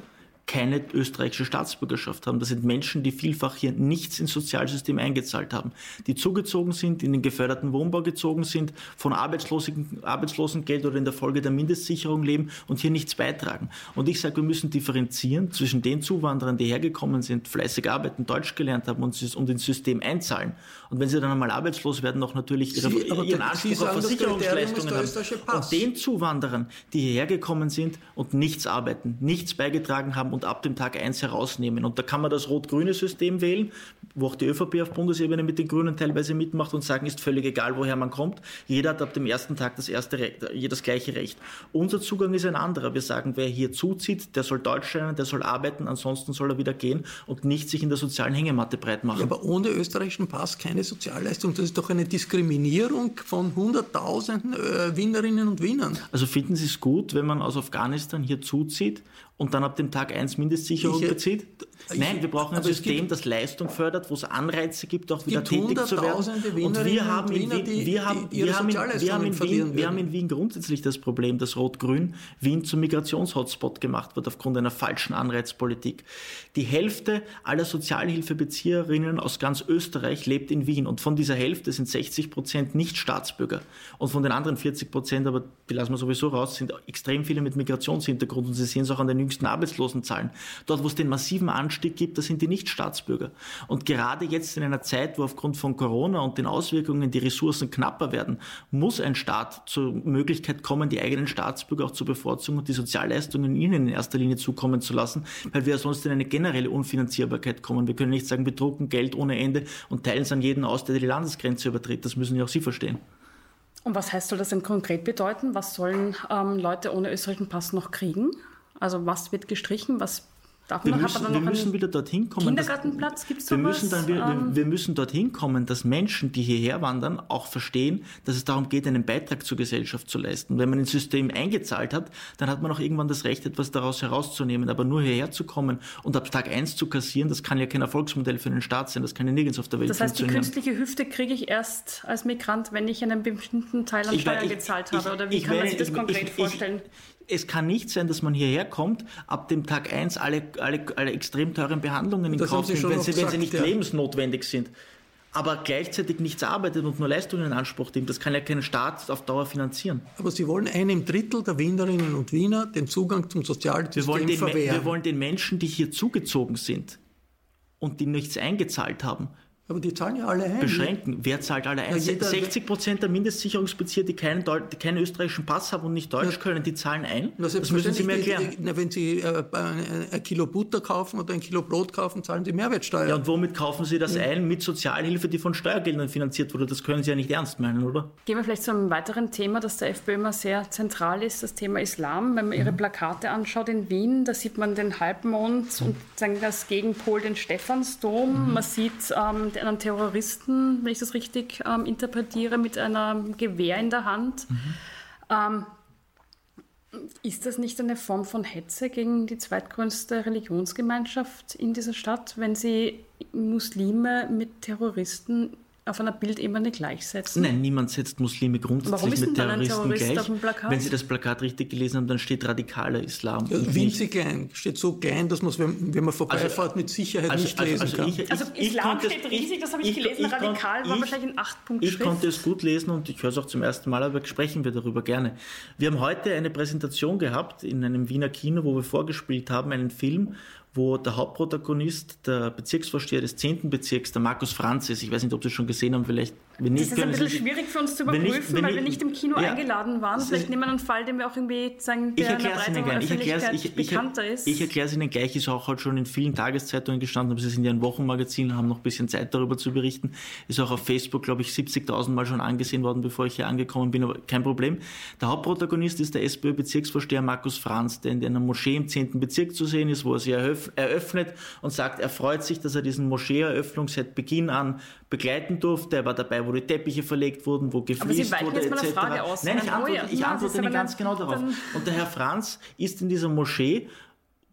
keine 0.49 0.81
österreichische 0.95 1.45
Staatsbürgerschaft 1.45 2.25
haben. 2.25 2.39
Das 2.39 2.49
sind 2.49 2.63
Menschen, 2.63 3.03
die 3.03 3.11
vielfach 3.11 3.55
hier 3.55 3.71
nichts 3.71 4.19
ins 4.19 4.33
Sozialsystem 4.33 4.97
eingezahlt 4.97 5.53
haben, 5.53 5.73
die 6.07 6.15
zugezogen 6.15 6.71
sind, 6.71 7.03
in 7.03 7.11
den 7.11 7.21
geförderten 7.21 7.71
Wohnbau 7.71 8.01
gezogen 8.01 8.43
sind, 8.43 8.73
von 8.97 9.13
Arbeitslosengeld 9.13 10.87
oder 10.87 10.95
in 10.95 11.03
der 11.03 11.13
Folge 11.13 11.43
der 11.43 11.51
Mindestsicherung 11.51 12.23
leben 12.23 12.49
und 12.65 12.79
hier 12.79 12.89
nichts 12.89 13.13
beitragen. 13.13 13.69
Und 13.93 14.09
ich 14.09 14.19
sage, 14.21 14.37
wir 14.37 14.43
müssen 14.43 14.71
differenzieren 14.71 15.51
zwischen 15.51 15.83
den 15.83 16.01
Zuwanderern, 16.01 16.57
die 16.57 16.65
hergekommen 16.65 17.21
sind, 17.21 17.47
fleißig 17.47 17.87
arbeiten, 17.87 18.25
Deutsch 18.25 18.55
gelernt 18.55 18.87
haben 18.87 19.03
und, 19.03 19.35
und 19.35 19.49
ins 19.51 19.63
System 19.63 20.01
einzahlen. 20.01 20.53
Und 20.89 20.99
wenn 20.99 21.09
sie 21.09 21.21
dann 21.21 21.29
einmal 21.29 21.51
arbeitslos 21.51 22.01
werden, 22.01 22.23
auch 22.23 22.33
natürlich 22.33 22.75
ihre, 22.75 22.89
Sie, 22.89 23.07
ihren 23.07 23.43
Anspruch 23.43 23.75
sagen, 23.75 23.97
auf 23.97 24.01
Versicherungsleistungen 24.01 24.95
haben. 24.95 25.57
Und 25.57 25.71
den 25.71 25.95
Zuwanderern, 25.95 26.65
die 26.91 27.01
hierher 27.01 27.27
gekommen 27.27 27.69
sind 27.69 27.99
und 28.15 28.33
nichts 28.33 28.65
arbeiten, 28.65 29.15
nichts 29.19 29.53
beigetragen 29.53 30.15
haben 30.15 30.38
und 30.39 30.45
ab 30.45 30.63
dem 30.63 30.75
Tag 30.77 30.95
eins 30.95 31.21
herausnehmen. 31.21 31.83
Und 31.83 31.99
da 31.99 32.03
kann 32.03 32.21
man 32.21 32.31
das 32.31 32.47
rot-grüne 32.47 32.93
System 32.93 33.41
wählen, 33.41 33.73
wo 34.15 34.27
auch 34.27 34.35
die 34.35 34.45
ÖVP 34.45 34.81
auf 34.81 34.91
Bundesebene 34.91 35.43
mit 35.43 35.59
den 35.59 35.67
Grünen 35.67 35.97
teilweise 35.97 36.33
mitmacht 36.33 36.73
und 36.73 36.81
sagen, 36.81 37.05
ist 37.05 37.19
völlig 37.19 37.45
egal, 37.45 37.75
woher 37.75 37.97
man 37.97 38.09
kommt. 38.09 38.41
Jeder 38.65 38.91
hat 38.91 39.01
ab 39.01 39.13
dem 39.13 39.25
ersten 39.25 39.57
Tag 39.57 39.75
das, 39.75 39.89
erste 39.89 40.17
Recht, 40.17 40.45
das 40.69 40.83
gleiche 40.83 41.13
Recht. 41.13 41.37
Unser 41.73 41.99
Zugang 41.99 42.33
ist 42.33 42.45
ein 42.45 42.55
anderer. 42.55 42.93
Wir 42.93 43.01
sagen, 43.01 43.33
wer 43.35 43.47
hier 43.47 43.73
zuzieht, 43.73 44.37
der 44.37 44.43
soll 44.43 44.59
Deutsch 44.59 44.93
lernen, 44.93 45.17
der 45.17 45.25
soll 45.25 45.43
arbeiten, 45.43 45.89
ansonsten 45.89 46.31
soll 46.31 46.51
er 46.51 46.57
wieder 46.57 46.73
gehen 46.73 47.03
und 47.27 47.43
nicht 47.43 47.69
sich 47.69 47.83
in 47.83 47.89
der 47.89 47.97
sozialen 47.97 48.33
Hängematte 48.33 48.77
breit 48.77 49.03
machen. 49.03 49.19
Ja, 49.19 49.25
aber 49.25 49.43
ohne 49.43 49.67
österreichischen 49.67 50.27
Pass 50.27 50.57
keine 50.57 50.85
Sozialleistung. 50.85 51.53
Das 51.53 51.65
ist 51.65 51.77
doch 51.77 51.89
eine 51.89 52.05
Diskriminierung 52.05 53.11
von 53.25 53.53
Hunderttausenden 53.57 54.53
äh, 54.53 54.95
Wienerinnen 54.95 55.49
und 55.49 55.61
Wienern. 55.61 55.97
Also 56.13 56.25
finden 56.25 56.55
Sie 56.55 56.65
es 56.65 56.79
gut, 56.79 57.13
wenn 57.13 57.25
man 57.25 57.41
aus 57.41 57.57
Afghanistan 57.57 58.23
hier 58.23 58.41
zuzieht 58.41 59.03
und 59.39 59.53
dann 59.53 59.63
ab 59.63 59.77
dem 59.77 59.89
Tag 59.89 60.13
1 60.13 60.28
Mindestsicherung 60.37 61.01
ich, 61.01 61.09
bezieht? 61.09 61.47
Nein, 61.95 62.21
wir 62.21 62.29
brauchen 62.29 62.55
ein 62.55 62.63
System, 62.63 63.07
das 63.07 63.25
Leistung 63.25 63.69
fördert, 63.69 64.09
wo 64.09 64.13
es 64.13 64.23
Anreize 64.23 64.85
gibt, 64.85 65.11
auch 65.11 65.25
wieder 65.25 65.43
tätig 65.43 65.85
zu 65.85 66.01
werden. 66.01 66.63
Und 66.63 66.85
wir 66.85 67.05
haben 67.05 67.31
in 67.33 67.51
Wien, 67.51 67.85
wir 67.85 68.05
haben, 68.05 68.27
wir 68.29 68.57
haben, 68.57 68.67
wir 68.67 69.13
haben 69.13 69.25
in 69.25 69.39
Wien, 69.39 69.75
wir 69.75 69.87
haben 69.87 69.97
in 69.97 70.11
Wien 70.11 70.27
grundsätzlich 70.27 70.81
das 70.81 70.97
Problem, 70.97 71.37
dass 71.37 71.55
Rot-Grün 71.57 72.13
Wien 72.39 72.63
zum 72.63 72.81
Migrationshotspot 72.81 73.81
gemacht 73.81 74.15
wird 74.15 74.27
aufgrund 74.27 74.57
einer 74.57 74.71
falschen 74.71 75.13
Anreizpolitik. 75.13 76.03
Die 76.55 76.63
Hälfte 76.63 77.23
aller 77.43 77.65
Sozialhilfebezieherinnen 77.65 79.19
aus 79.19 79.39
ganz 79.39 79.63
Österreich 79.67 80.25
lebt 80.25 80.51
in 80.51 80.67
Wien 80.67 80.85
und 80.85 81.01
von 81.01 81.15
dieser 81.15 81.35
Hälfte 81.35 81.71
sind 81.71 81.87
60 81.87 82.29
Prozent 82.29 82.75
nicht 82.75 82.97
Staatsbürger 82.97 83.61
und 83.97 84.09
von 84.09 84.21
den 84.21 84.31
anderen 84.31 84.57
40 84.57 84.91
Prozent, 84.91 85.27
aber 85.27 85.43
die 85.69 85.73
lassen 85.73 85.91
wir 85.91 85.97
sowieso 85.97 86.27
raus, 86.27 86.55
sind 86.55 86.73
extrem 86.87 87.25
viele 87.25 87.41
mit 87.41 87.55
Migrationshintergrund 87.55 88.47
und 88.47 88.53
Sie 88.53 88.65
sehen 88.65 88.83
es 88.83 88.91
auch 88.91 88.99
an 88.99 89.07
den 89.07 89.19
jüngsten 89.19 89.45
Arbeitslosenzahlen. 89.45 90.18
Dort, 90.65 90.83
wo 90.83 90.87
es 90.87 90.95
den 90.95 91.07
massiven 91.07 91.49
Anstieg 91.49 91.95
gibt, 91.95 92.17
da 92.17 92.21
sind 92.21 92.41
die 92.41 92.47
Nicht-Staatsbürger. 92.47 93.31
Und 93.67 93.85
gerade 93.85 94.25
jetzt 94.25 94.57
in 94.57 94.63
einer 94.63 94.81
Zeit, 94.81 95.17
wo 95.17 95.23
aufgrund 95.23 95.57
von 95.57 95.77
Corona 95.77 96.19
und 96.19 96.37
den 96.37 96.45
Auswirkungen 96.45 97.11
die 97.11 97.19
Ressourcen 97.19 97.71
knapper 97.71 98.11
werden, 98.11 98.39
muss 98.71 98.99
ein 98.99 99.15
Staat 99.15 99.63
zur 99.67 99.91
Möglichkeit 99.93 100.63
kommen, 100.63 100.89
die 100.89 101.01
eigenen 101.01 101.27
Staatsbürger 101.27 101.85
auch 101.85 101.91
zu 101.91 102.05
bevorzugen 102.05 102.59
und 102.59 102.67
die 102.67 102.73
Sozialleistungen 102.73 103.55
ihnen 103.55 103.87
in 103.87 103.87
erster 103.87 104.17
Linie 104.17 104.35
zukommen 104.35 104.81
zu 104.81 104.93
lassen, 104.93 105.25
weil 105.51 105.65
wir 105.65 105.77
sonst 105.77 106.05
in 106.05 106.11
eine 106.11 106.25
generelle 106.25 106.69
Unfinanzierbarkeit 106.69 107.63
kommen. 107.63 107.87
Wir 107.87 107.95
können 107.95 108.11
nicht 108.11 108.27
sagen, 108.27 108.45
wir 108.45 108.55
drucken 108.55 108.89
Geld 108.89 109.15
ohne 109.15 109.39
Ende 109.39 109.63
und 109.89 110.03
teilen 110.03 110.23
es 110.23 110.31
an 110.31 110.41
jeden 110.41 110.65
aus, 110.65 110.83
der 110.83 110.99
die 110.99 111.05
Landesgrenze 111.05 111.69
übertritt. 111.69 112.05
Das 112.05 112.15
müssen 112.15 112.35
ja 112.35 112.43
auch 112.43 112.49
Sie 112.49 112.61
verstehen. 112.61 112.99
Und 113.83 113.95
was 113.95 114.11
heißt 114.11 114.29
soll 114.29 114.37
das 114.37 114.49
denn 114.49 114.61
konkret 114.61 115.03
bedeuten? 115.03 115.55
Was 115.55 115.75
sollen 115.75 116.15
ähm, 116.29 116.57
Leute 116.57 116.93
ohne 116.93 117.11
österreichischen 117.11 117.49
Pass 117.49 117.73
noch 117.73 117.91
kriegen? 117.91 118.31
Also 118.79 119.05
was 119.05 119.31
wird 119.31 119.47
gestrichen? 119.47 119.99
Was 119.99 120.27
darf 120.69 120.85
wir 120.85 120.91
man, 120.91 121.01
müssen, 121.01 121.33
wir 121.33 121.39
müssen 121.39 121.73
wieder 121.73 121.87
dorthin 121.87 122.29
kommen. 122.29 122.47
Kindergartenplatz 122.47 123.27
gibt 123.27 123.41
es 123.41 123.49
wir 123.49 123.57
müssen 123.57 123.89
dann 123.89 124.07
wir, 124.07 124.23
ähm, 124.23 124.55
wir, 124.55 124.65
müssen 124.65 124.95
dorthin 124.95 125.31
kommen, 125.31 125.65
dass 125.65 125.83
Menschen, 125.83 126.31
die 126.31 126.43
hierher 126.43 126.81
wandern, 126.81 127.19
auch 127.27 127.47
verstehen, 127.47 128.05
dass 128.25 128.35
es 128.35 128.45
darum 128.45 128.69
geht, 128.69 128.87
einen 128.87 129.03
Beitrag 129.03 129.45
zur 129.45 129.57
Gesellschaft 129.57 130.09
zu 130.09 130.19
leisten. 130.19 130.57
Wenn 130.57 130.69
man 130.69 130.79
ins 130.79 130.91
System 130.91 131.31
eingezahlt 131.31 131.93
hat, 131.93 132.11
dann 132.37 132.49
hat 132.49 132.61
man 132.61 132.71
auch 132.71 132.79
irgendwann 132.79 133.07
das 133.07 133.23
Recht, 133.23 133.45
etwas 133.45 133.71
daraus 133.71 134.01
herauszunehmen. 134.01 134.69
Aber 134.69 134.83
nur 134.83 135.01
hierher 135.01 135.31
zu 135.31 135.43
kommen 135.43 135.79
und 136.03 136.15
ab 136.15 136.29
Tag 136.31 136.47
1 136.47 136.75
zu 136.75 136.87
kassieren, 136.87 137.29
das 137.29 137.43
kann 137.43 137.57
ja 137.57 137.65
kein 137.65 137.81
Erfolgsmodell 137.81 138.37
für 138.37 138.49
den 138.49 138.61
Staat 138.61 138.89
sein. 138.89 139.01
Das 139.01 139.15
kann 139.15 139.27
ja 139.27 139.33
nirgends 139.33 139.59
auf 139.59 139.67
der 139.67 139.79
Welt 139.79 139.89
das 139.89 139.99
heißt, 139.99 140.17
funktionieren. 140.17 140.41
Das 140.41 140.47
heißt, 140.47 140.55
die 140.55 140.61
künstliche 140.69 140.79
Hüfte 140.79 141.05
kriege 141.05 141.33
ich 141.33 141.49
erst 141.49 142.03
als 142.05 142.25
Migrant, 142.25 142.71
wenn 142.71 142.87
ich 142.87 143.03
einen 143.03 143.23
bestimmten 143.23 143.85
Teil 143.85 144.07
an 144.07 144.19
Steuern 144.19 144.47
gezahlt 144.47 144.91
habe? 144.91 145.13
Oder 145.13 145.31
wie 145.31 145.41
kann 145.41 145.57
man 145.57 145.67
sich 145.67 145.77
das 145.77 145.91
konkret 145.91 146.29
vorstellen? 146.29 146.81
Es 147.29 147.47
kann 147.47 147.67
nicht 147.67 147.89
sein, 147.89 148.07
dass 148.07 148.21
man 148.21 148.33
hierher 148.33 148.65
kommt, 148.65 149.05
ab 149.27 149.47
dem 149.47 149.65
Tag 149.65 149.93
1 149.93 150.17
alle, 150.17 150.43
alle, 150.59 150.85
alle 150.95 151.11
extrem 151.11 151.53
teuren 151.53 151.81
Behandlungen 151.81 152.33
in 152.33 152.39
Kauf 152.39 152.67
nimmt, 152.67 152.83
wenn, 152.89 153.01
sie, 153.01 153.15
wenn 153.15 153.29
sie 153.29 153.37
nicht 153.37 153.53
ja. 153.53 153.63
lebensnotwendig 153.63 154.43
sind. 154.43 154.69
Aber 155.31 155.57
gleichzeitig 155.63 156.19
nichts 156.19 156.41
arbeitet 156.41 156.85
und 156.85 156.99
nur 156.99 157.07
Leistungen 157.07 157.45
in 157.45 157.53
Anspruch 157.53 157.91
nimmt. 157.93 158.09
Das 158.09 158.19
kann 158.19 158.33
ja 158.33 158.39
kein 158.39 158.63
Staat 158.63 159.11
auf 159.11 159.25
Dauer 159.25 159.45
finanzieren. 159.45 160.01
Aber 160.17 160.31
Sie 160.31 160.47
wollen 160.47 160.67
einem 160.67 161.05
Drittel 161.05 161.43
der 161.43 161.59
Wienerinnen 161.59 162.15
und 162.15 162.33
Wiener 162.33 162.65
den 162.65 162.87
Zugang 162.87 163.29
zum 163.29 163.43
Sozialsystem 163.43 164.03
wir 164.03 164.07
wollen 164.07 164.27
den, 164.27 164.37
verwehren. 164.37 164.75
Wir 164.75 164.85
wollen 164.85 165.03
den 165.03 165.19
Menschen, 165.19 165.59
die 165.59 165.67
hier 165.67 165.91
zugezogen 165.91 166.55
sind 166.55 166.97
und 167.77 167.99
die 167.99 168.07
nichts 168.07 168.37
eingezahlt 168.37 169.03
haben, 169.03 169.29
aber 169.69 169.79
die 169.79 169.93
zahlen 169.93 170.15
ja 170.15 170.25
alle 170.25 170.45
ein. 170.45 170.59
Beschränken. 170.59 171.19
Wer 171.21 171.41
zahlt 171.41 171.67
alle 171.67 171.83
ein? 171.83 171.95
Ja, 171.95 171.99
60 171.99 172.65
Prozent 172.65 173.03
der 173.03 173.09
Mindestsicherungsbezieher, 173.09 174.03
die 174.03 174.15
keinen, 174.15 174.43
die 174.43 174.75
keinen 174.77 174.97
österreichischen 174.97 175.45
Pass 175.45 175.71
haben 175.71 175.85
und 175.85 175.93
nicht 175.93 176.11
Deutsch 176.11 176.33
ja. 176.33 176.39
können, 176.39 176.63
die 176.63 176.73
zahlen 176.73 177.05
ein. 177.05 177.33
Na, 177.37 177.47
das 177.47 177.71
müssen 177.71 177.93
Sie 177.93 178.03
mir 178.03 178.13
erklären. 178.13 178.49
Die, 178.57 178.75
wenn 178.75 178.89
Sie 178.89 179.19
äh, 179.19 179.43
ein 180.11 180.23
Kilo 180.23 180.47
Butter 180.47 180.81
kaufen 180.81 181.19
oder 181.19 181.35
ein 181.35 181.39
Kilo 181.39 181.61
Brot 181.61 181.93
kaufen, 181.93 182.23
zahlen 182.23 182.43
Sie 182.45 182.51
Mehrwertsteuer. 182.51 183.09
Ja, 183.09 183.15
und 183.15 183.27
womit 183.27 183.53
kaufen 183.53 183.85
Sie 183.85 183.99
das 183.99 184.15
ja. 184.15 184.23
ein? 184.23 184.47
Mit 184.47 184.63
Sozialhilfe, 184.63 185.29
die 185.29 185.37
von 185.37 185.53
Steuergeldern 185.53 186.09
finanziert 186.09 186.51
wurde. 186.55 186.65
Das 186.65 186.83
können 186.83 187.03
Sie 187.03 187.11
ja 187.11 187.15
nicht 187.15 187.29
ernst 187.29 187.59
meinen, 187.59 187.83
oder? 187.83 188.09
Gehen 188.25 188.37
wir 188.37 188.43
vielleicht 188.43 188.63
zu 188.63 188.71
einem 188.71 188.89
weiteren 188.89 189.29
Thema, 189.29 189.59
das 189.59 189.77
der 189.77 189.89
FPÖ 189.89 190.15
immer 190.15 190.33
sehr 190.33 190.71
zentral 190.71 191.21
ist, 191.21 191.43
das 191.43 191.53
Thema 191.53 191.79
Islam. 191.79 192.35
Wenn 192.35 192.49
man 192.49 192.57
Ihre 192.57 192.71
mhm. 192.71 192.77
Plakate 192.77 193.29
anschaut 193.29 193.69
in 193.69 193.87
Wien, 193.91 194.25
da 194.25 194.33
sieht 194.33 194.57
man 194.57 194.73
den 194.73 194.99
Halbmond 194.99 195.79
und 195.81 195.95
sagen 196.15 196.37
das 196.41 196.67
Gegenpol, 196.67 197.21
den 197.21 197.35
Stephansdom. 197.35 198.47
Mhm. 198.47 198.53
Man 198.53 198.63
sieht 198.63 199.13
ähm, 199.15 199.51
einen 199.59 199.79
Terroristen 199.79 200.39
Polizisten, 200.39 200.83
wenn 200.83 200.91
ich 200.91 200.99
das 200.99 201.13
richtig 201.13 201.61
ähm, 201.65 201.85
interpretiere, 201.85 202.57
mit 202.57 202.77
einem 202.77 203.37
Gewehr 203.37 203.77
in 203.77 203.89
der 203.89 204.05
Hand. 204.05 204.47
Mhm. 204.49 205.65
Ist 207.21 207.45
das 207.45 207.59
nicht 207.59 207.79
eine 207.79 207.95
Form 207.95 208.25
von 208.25 208.43
Hetze 208.43 208.89
gegen 208.89 209.27
die 209.27 209.37
zweitgrößte 209.37 210.25
Religionsgemeinschaft 210.25 211.53
in 211.53 211.73
dieser 211.73 211.93
Stadt, 211.93 212.33
wenn 212.37 212.55
sie 212.55 213.05
Muslime 213.31 214.27
mit 214.31 214.63
Terroristen 214.63 215.55
auf 215.85 215.99
einer 215.99 216.11
Bildebene 216.11 216.71
gleichsetzen? 216.71 217.43
Nein, 217.43 217.61
niemand 217.61 217.89
setzt 217.89 218.19
Muslime 218.19 218.59
grundsätzlich 218.59 219.19
mit 219.19 219.35
Terroristen 219.35 219.89
gleich. 219.91 220.29
Wenn 220.69 220.79
Sie 220.79 220.89
das 220.89 221.03
Plakat 221.03 221.41
richtig 221.41 221.69
gelesen 221.69 221.97
haben, 221.97 222.07
dann 222.07 222.19
steht 222.19 222.47
radikaler 222.47 223.03
Islam. 223.03 223.45
Ja, 223.49 223.57
winzig 223.73 224.11
klein, 224.11 224.49
steht 224.53 224.77
so 224.77 224.93
klein, 224.93 225.29
dass 225.29 225.41
man 225.41 225.49
es, 225.49 225.59
wenn, 225.59 225.93
wenn 225.93 226.03
man 226.03 226.13
vorbeifährt, 226.13 226.57
also, 226.57 226.75
mit 226.75 226.89
Sicherheit 226.89 227.31
also, 227.31 227.43
nicht 227.43 227.59
lesen 227.59 227.81
also, 227.81 227.97
kann. 227.97 228.07
Ich, 228.09 228.19
ich, 228.19 228.31
also 228.31 228.45
Islam 228.55 228.99
steht 228.99 229.25
es, 229.25 229.31
riesig, 229.31 229.59
das 229.61 229.73
habe 229.73 229.83
ich, 229.83 229.95
gelesen, 229.95 230.25
radikal 230.25 230.87
war 230.87 230.99
wahrscheinlich 230.99 231.31
in 231.31 231.37
acht 231.37 231.65
Punkten. 231.65 231.85
Ich 231.85 231.99
konnte 231.99 232.27
es 232.27 232.41
gut 232.43 232.63
lesen 232.63 232.89
und 232.89 233.09
ich 233.09 233.21
höre 233.21 233.29
es 233.29 233.37
auch 233.37 233.45
zum 233.45 233.63
ersten 233.63 233.89
Mal, 233.89 234.03
aber 234.03 234.25
sprechen 234.25 234.63
wir 234.63 234.71
darüber 234.71 235.03
gerne. 235.03 235.35
Wir 235.77 235.89
haben 235.91 235.99
heute 235.99 236.33
eine 236.33 236.49
Präsentation 236.49 237.19
gehabt 237.19 237.63
in 237.63 237.83
einem 237.83 238.09
Wiener 238.09 238.29
Kino, 238.29 238.63
wo 238.63 238.75
wir 238.75 238.83
vorgespielt 238.83 239.49
haben, 239.49 239.71
einen 239.71 239.89
Film, 239.89 240.35
wo 240.73 240.97
der 240.97 241.17
Hauptprotagonist, 241.17 242.27
der 242.27 242.51
Bezirksvorsteher 242.51 243.21
des 243.21 243.35
10. 243.35 243.69
Bezirks, 243.69 244.11
der 244.11 244.21
Markus 244.21 244.53
Franz 244.53 244.89
ist. 244.89 245.01
Ich 245.01 245.11
weiß 245.11 245.23
nicht, 245.23 245.33
ob 245.33 245.41
Sie 245.41 245.47
es 245.47 245.53
schon 245.53 245.65
gesehen 245.65 245.95
haben, 245.95 246.05
vielleicht. 246.05 246.35
Wenn 246.61 246.73
nicht, 246.73 246.91
das 246.91 246.97
ist 246.97 247.03
ein 247.03 247.11
bisschen 247.11 247.29
schwierig 247.29 247.67
für 247.67 247.79
uns 247.79 247.95
zu 247.95 248.03
überprüfen, 248.03 248.31
nicht, 248.31 248.61
weil 248.61 248.69
ich, 248.71 248.75
wir 248.75 248.81
nicht 248.81 249.01
im 249.01 249.13
Kino 249.13 249.39
ja, 249.39 249.51
eingeladen 249.51 250.01
waren. 250.01 250.19
Vielleicht 250.19 250.49
nehmen 250.49 250.61
wir 250.61 250.67
einen 250.67 250.79
Fall, 250.79 251.05
den 251.05 251.17
wir 251.17 251.27
auch 251.27 251.35
irgendwie 251.35 251.75
sagen, 251.77 252.15
der 252.17 252.37
in 252.37 252.43
der 252.43 252.49
breiteren 252.49 252.97
Öffentlichkeit 252.97 253.53
ich, 253.53 253.65
ich, 253.65 253.75
bekannter 253.75 254.27
ist. 254.27 254.45
Ich 254.45 254.59
erkläre 254.59 254.87
es 254.87 254.93
Ihnen 254.93 255.09
gleich, 255.09 255.35
ist 255.37 255.47
auch 255.47 255.69
halt 255.69 255.79
schon 255.79 255.95
in 255.95 256.05
vielen 256.05 256.35
Tageszeitungen 256.35 256.99
gestanden, 256.99 257.31
aber 257.31 257.41
Sie 257.41 257.49
sind 257.49 257.63
ja 257.63 257.71
ein 257.71 257.81
Wochenmagazin, 257.81 258.55
haben 258.55 258.67
noch 258.67 258.79
ein 258.79 258.83
bisschen 258.83 259.07
Zeit 259.07 259.33
darüber 259.33 259.57
zu 259.57 259.71
berichten. 259.71 260.11
Ist 260.49 260.59
auch 260.59 260.71
auf 260.71 260.85
Facebook, 260.85 261.23
glaube 261.23 261.43
ich, 261.43 261.49
70.000 261.49 262.09
Mal 262.09 262.25
schon 262.25 262.41
angesehen 262.41 262.83
worden, 262.83 263.01
bevor 263.01 263.25
ich 263.25 263.37
hier 263.37 263.47
angekommen 263.47 263.91
bin, 263.91 264.03
aber 264.03 264.17
kein 264.27 264.43
Problem. 264.43 264.79
Der 265.21 265.29
Hauptprotagonist 265.29 266.01
ist 266.01 266.13
der 266.13 266.23
SPÖ-Bezirksvorsteher 266.23 267.21
Markus 267.21 267.57
Franz, 267.57 268.01
der 268.01 268.11
in 268.11 268.25
einer 268.25 268.41
Moschee 268.41 268.75
im 268.75 268.89
10. 268.89 269.17
Bezirk 269.21 269.55
zu 269.55 269.63
sehen 269.65 269.87
ist, 269.87 270.03
wo 270.03 270.13
er 270.13 270.19
sich 270.19 270.33
eröffnet 270.75 271.33
und 271.61 271.71
sagt, 271.71 271.99
er 271.99 272.09
freut 272.09 272.43
sich, 272.43 272.59
dass 272.59 272.75
er 272.75 272.81
diesen 272.81 273.07
Moscheeeröffnung 273.07 273.87
seit 273.87 274.15
Beginn 274.15 274.49
an 274.49 274.79
begleiten 275.09 275.59
durfte. 275.59 275.97
Er 275.97 276.05
war 276.05 276.13
dabei, 276.13 276.45
wo 276.45 276.51
die 276.51 276.61
Teppiche 276.61 277.03
verlegt 277.03 277.45
wurden, 277.45 277.73
wo 277.73 277.81
gefliest 277.81 278.33
wurde, 278.41 278.61
etc. 278.61 278.87
Frage 278.93 279.23
aus. 279.23 279.43
Nein, 279.43 279.59
ich 279.63 279.71
antworte, 279.71 280.07
ich 280.11 280.25
antworte 280.25 280.57
Ihnen 280.57 280.73
ganz 280.73 280.97
genau 280.97 281.15
darauf. 281.15 281.41
Und 281.73 281.87
der 281.87 281.93
Herr 281.93 282.05
Franz 282.05 282.59
ist 282.77 283.01
in 283.01 283.09
dieser 283.09 283.29
Moschee 283.29 283.87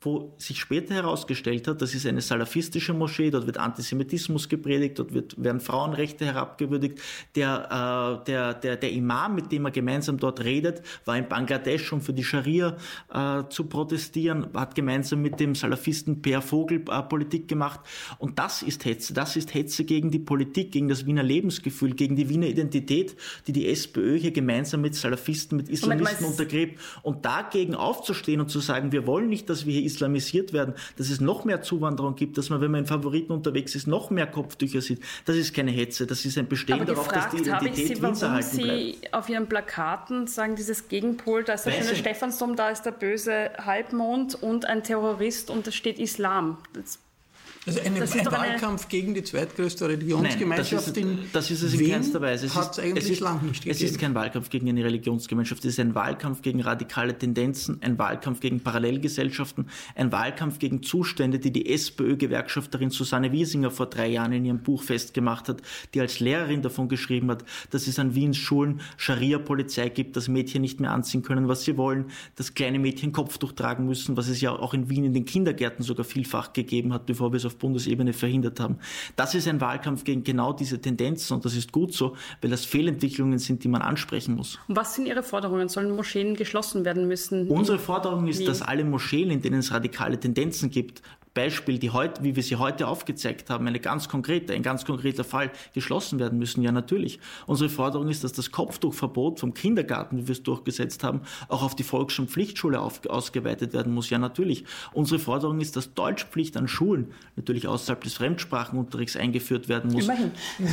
wo 0.06 0.32
sich 0.38 0.60
später 0.60 0.94
herausgestellt 0.94 1.66
hat, 1.66 1.82
das 1.82 1.92
ist 1.92 2.06
eine 2.06 2.20
salafistische 2.20 2.94
Moschee, 2.94 3.30
dort 3.30 3.46
wird 3.46 3.58
Antisemitismus 3.58 4.48
gepredigt, 4.48 4.98
dort 5.00 5.12
wird, 5.12 5.42
werden 5.42 5.60
Frauenrechte 5.60 6.24
herabgewürdigt. 6.24 7.00
Der, 7.34 8.20
äh, 8.22 8.24
der, 8.24 8.54
der, 8.54 8.76
der 8.76 8.92
Imam, 8.92 9.34
mit 9.34 9.50
dem 9.50 9.64
er 9.64 9.72
gemeinsam 9.72 10.16
dort 10.18 10.44
redet, 10.44 10.82
war 11.04 11.18
in 11.18 11.28
Bangladesch, 11.28 11.92
um 11.92 12.00
für 12.00 12.12
die 12.12 12.22
Scharia 12.22 12.76
äh, 13.12 13.42
zu 13.50 13.64
protestieren, 13.64 14.46
hat 14.54 14.76
gemeinsam 14.76 15.20
mit 15.22 15.40
dem 15.40 15.54
Salafisten 15.56 16.22
Per 16.22 16.40
Vogel 16.40 16.84
äh, 16.88 17.02
Politik 17.02 17.48
gemacht. 17.48 17.80
Und 18.18 18.38
das 18.38 18.62
ist 18.62 18.84
Hetze. 18.84 19.12
Das 19.12 19.34
ist 19.34 19.54
Hetze 19.54 19.84
gegen 19.84 20.12
die 20.12 20.20
Politik, 20.20 20.70
gegen 20.70 20.88
das 20.88 21.04
Wiener 21.04 21.24
Lebensgefühl, 21.24 21.94
gegen 21.94 22.14
die 22.14 22.28
Wiener 22.28 22.46
Identität, 22.46 23.16
die 23.48 23.52
die 23.52 23.68
SPÖ 23.68 24.16
hier 24.18 24.30
gemeinsam 24.30 24.82
mit 24.82 24.94
Salafisten, 24.94 25.56
mit 25.56 25.68
Islamisten 25.68 26.26
untergräbt. 26.26 26.80
Und 27.02 27.24
dagegen 27.24 27.74
aufzustehen 27.74 28.40
und 28.40 28.50
zu 28.50 28.60
sagen, 28.60 28.92
wir 28.92 29.08
wollen 29.08 29.28
nicht, 29.28 29.50
dass 29.50 29.66
wir 29.66 29.72
hier 29.72 29.84
islamisiert 29.96 30.52
werden, 30.52 30.74
dass 30.96 31.10
es 31.10 31.20
noch 31.20 31.44
mehr 31.44 31.62
Zuwanderung 31.62 32.14
gibt, 32.14 32.38
dass 32.38 32.50
man, 32.50 32.60
wenn 32.60 32.70
man 32.70 32.80
in 32.80 32.86
Favoriten 32.86 33.32
unterwegs 33.32 33.74
ist, 33.74 33.86
noch 33.86 34.10
mehr 34.10 34.26
Kopftücher 34.26 34.80
sieht. 34.80 35.00
Das 35.24 35.36
ist 35.36 35.54
keine 35.54 35.70
Hetze, 35.70 36.06
das 36.06 36.24
ist 36.24 36.38
ein 36.38 36.48
Bestehen 36.48 36.84
darauf, 36.86 37.08
dass 37.08 37.30
die 37.30 37.38
Identität 37.38 37.96
Sie, 37.96 38.02
warum 38.02 38.20
erhalten 38.20 38.56
Sie 38.56 38.62
bleibt. 38.62 39.14
auf 39.14 39.28
Ihren 39.28 39.48
Plakaten 39.48 40.26
sagen, 40.26 40.56
dieses 40.56 40.88
Gegenpol, 40.88 41.44
da 41.44 41.54
ist 41.54 41.66
der 41.66 41.72
schöne 41.72 41.96
Stephansdom, 41.96 42.56
da 42.56 42.70
ist 42.70 42.82
der 42.82 42.92
böse 42.92 43.50
Halbmond 43.58 44.34
und 44.42 44.66
ein 44.66 44.82
Terrorist 44.82 45.50
und 45.50 45.66
da 45.66 45.72
steht 45.72 45.98
Islam. 45.98 46.58
Das, 46.72 46.98
Also 47.66 47.80
eine, 47.80 47.98
Das 47.98 48.10
ist 48.10 48.18
ein 48.18 48.24
doch 48.24 48.32
eine- 48.32 48.52
Wahlkampf 48.52 48.88
gegen 48.88 49.12
die 49.12 49.24
zweitgrößte 49.24 49.84
Nein, 49.84 49.94
das 49.94 50.00
Religionsgemeinschaft 50.00 50.86
ist, 50.86 50.96
in 50.96 51.18
das 51.32 51.50
ist 51.50 51.62
es 51.62 51.74
in 51.74 51.80
Wien 51.80 51.90
keinster 51.90 52.20
Weise. 52.20 52.46
Es 52.46 52.54
hat 52.54 52.70
ist, 52.70 52.78
es 52.78 52.84
eigentlich 52.84 53.04
es 53.04 53.10
ist, 53.10 53.20
lang 53.20 53.44
nicht 53.44 53.66
Es 53.66 53.82
ist 53.82 53.98
kein 53.98 54.14
Wahlkampf 54.14 54.50
gegen 54.50 54.68
eine 54.68 54.84
Religionsgemeinschaft, 54.84 55.64
es 55.64 55.72
ist 55.72 55.80
ein 55.80 55.94
Wahlkampf 55.96 56.42
gegen 56.42 56.60
radikale 56.60 57.18
Tendenzen, 57.18 57.78
ein 57.82 57.98
Wahlkampf 57.98 58.38
gegen 58.38 58.60
Parallelgesellschaften, 58.60 59.66
ein 59.96 60.12
Wahlkampf 60.12 60.60
gegen 60.60 60.82
Zustände, 60.82 61.40
die 61.40 61.50
die 61.50 61.68
SPÖ-Gewerkschafterin 61.72 62.90
Susanne 62.90 63.32
Wiesinger 63.32 63.72
vor 63.72 63.86
drei 63.86 64.08
Jahren 64.08 64.32
in 64.32 64.44
ihrem 64.44 64.60
Buch 64.60 64.84
festgemacht 64.84 65.48
hat, 65.48 65.60
die 65.92 66.00
als 66.00 66.20
Lehrerin 66.20 66.62
davon 66.62 66.88
geschrieben 66.88 67.30
hat, 67.30 67.44
dass 67.70 67.88
es 67.88 67.98
an 67.98 68.14
Wiens 68.14 68.36
Schulen 68.36 68.80
Scharia-Polizei 68.96 69.88
gibt, 69.88 70.16
dass 70.16 70.28
Mädchen 70.28 70.62
nicht 70.62 70.78
mehr 70.80 70.92
anziehen 70.92 71.22
können, 71.22 71.48
was 71.48 71.64
sie 71.64 71.76
wollen, 71.76 72.06
dass 72.36 72.54
kleine 72.54 72.78
Mädchen 72.78 73.12
Kopftuch 73.12 73.52
tragen 73.52 73.86
müssen, 73.86 74.16
was 74.16 74.28
es 74.28 74.40
ja 74.40 74.52
auch 74.52 74.72
in 74.74 74.88
Wien 74.88 75.04
in 75.04 75.14
den 75.14 75.24
Kindergärten 75.24 75.82
sogar 75.84 76.04
vielfach 76.04 76.52
gegeben 76.52 76.92
hat, 76.92 77.06
bevor 77.06 77.32
wir 77.32 77.38
es 77.38 77.44
auf 77.44 77.55
Bundesebene 77.58 78.12
verhindert 78.12 78.60
haben. 78.60 78.78
Das 79.16 79.34
ist 79.34 79.48
ein 79.48 79.60
Wahlkampf 79.60 80.04
gegen 80.04 80.24
genau 80.24 80.52
diese 80.52 80.80
Tendenzen 80.80 81.34
und 81.34 81.44
das 81.44 81.54
ist 81.54 81.72
gut 81.72 81.92
so, 81.92 82.16
weil 82.40 82.50
das 82.50 82.64
Fehlentwicklungen 82.64 83.38
sind, 83.38 83.64
die 83.64 83.68
man 83.68 83.82
ansprechen 83.82 84.34
muss. 84.34 84.58
und 84.68 84.76
was 84.76 84.94
sind 84.94 85.06
Ihre 85.06 85.22
Forderungen? 85.22 85.68
Sollen 85.68 85.94
Moscheen 85.94 86.34
geschlossen 86.34 86.84
werden 86.84 87.08
müssen? 87.08 87.48
Unsere 87.48 87.78
Forderung 87.78 88.26
ist, 88.28 88.40
Wien. 88.40 88.46
dass 88.46 88.62
alle 88.62 88.84
Moscheen, 88.84 89.30
in 89.30 89.42
denen 89.42 89.60
es 89.60 89.72
radikale 89.72 90.18
Tendenzen 90.18 90.70
gibt, 90.70 91.02
Beispiel, 91.36 91.78
die 91.78 91.90
heute, 91.90 92.24
wie 92.24 92.34
wir 92.34 92.42
sie 92.42 92.56
heute 92.56 92.88
aufgezeigt 92.88 93.50
haben, 93.50 93.66
eine 93.66 93.78
ganz 93.78 94.08
konkrete, 94.08 94.54
ein 94.54 94.62
ganz 94.62 94.86
konkreter 94.86 95.22
Fall 95.22 95.52
geschlossen 95.74 96.18
werden 96.18 96.38
müssen. 96.38 96.62
Ja, 96.62 96.72
natürlich. 96.72 97.20
Unsere 97.46 97.68
Forderung 97.68 98.08
ist, 98.08 98.24
dass 98.24 98.32
das 98.32 98.50
Kopftuchverbot 98.50 99.38
vom 99.38 99.52
Kindergarten, 99.52 100.16
wie 100.16 100.28
wir 100.28 100.32
es 100.32 100.42
durchgesetzt 100.42 101.04
haben, 101.04 101.20
auch 101.48 101.62
auf 101.62 101.76
die 101.76 101.82
Volks- 101.82 102.18
und 102.18 102.30
Pflichtschule 102.30 102.80
auf, 102.80 103.04
ausgeweitet 103.06 103.74
werden 103.74 103.92
muss. 103.92 104.08
Ja, 104.08 104.16
natürlich. 104.16 104.64
Unsere 104.94 105.18
Forderung 105.18 105.60
ist, 105.60 105.76
dass 105.76 105.92
Deutschpflicht 105.92 106.56
an 106.56 106.68
Schulen, 106.68 107.12
natürlich 107.36 107.68
außerhalb 107.68 108.02
des 108.02 108.14
Fremdsprachenunterrichts, 108.14 109.16
eingeführt 109.16 109.68
werden 109.68 109.92
muss. 109.92 110.04
Immerhin. 110.04 110.30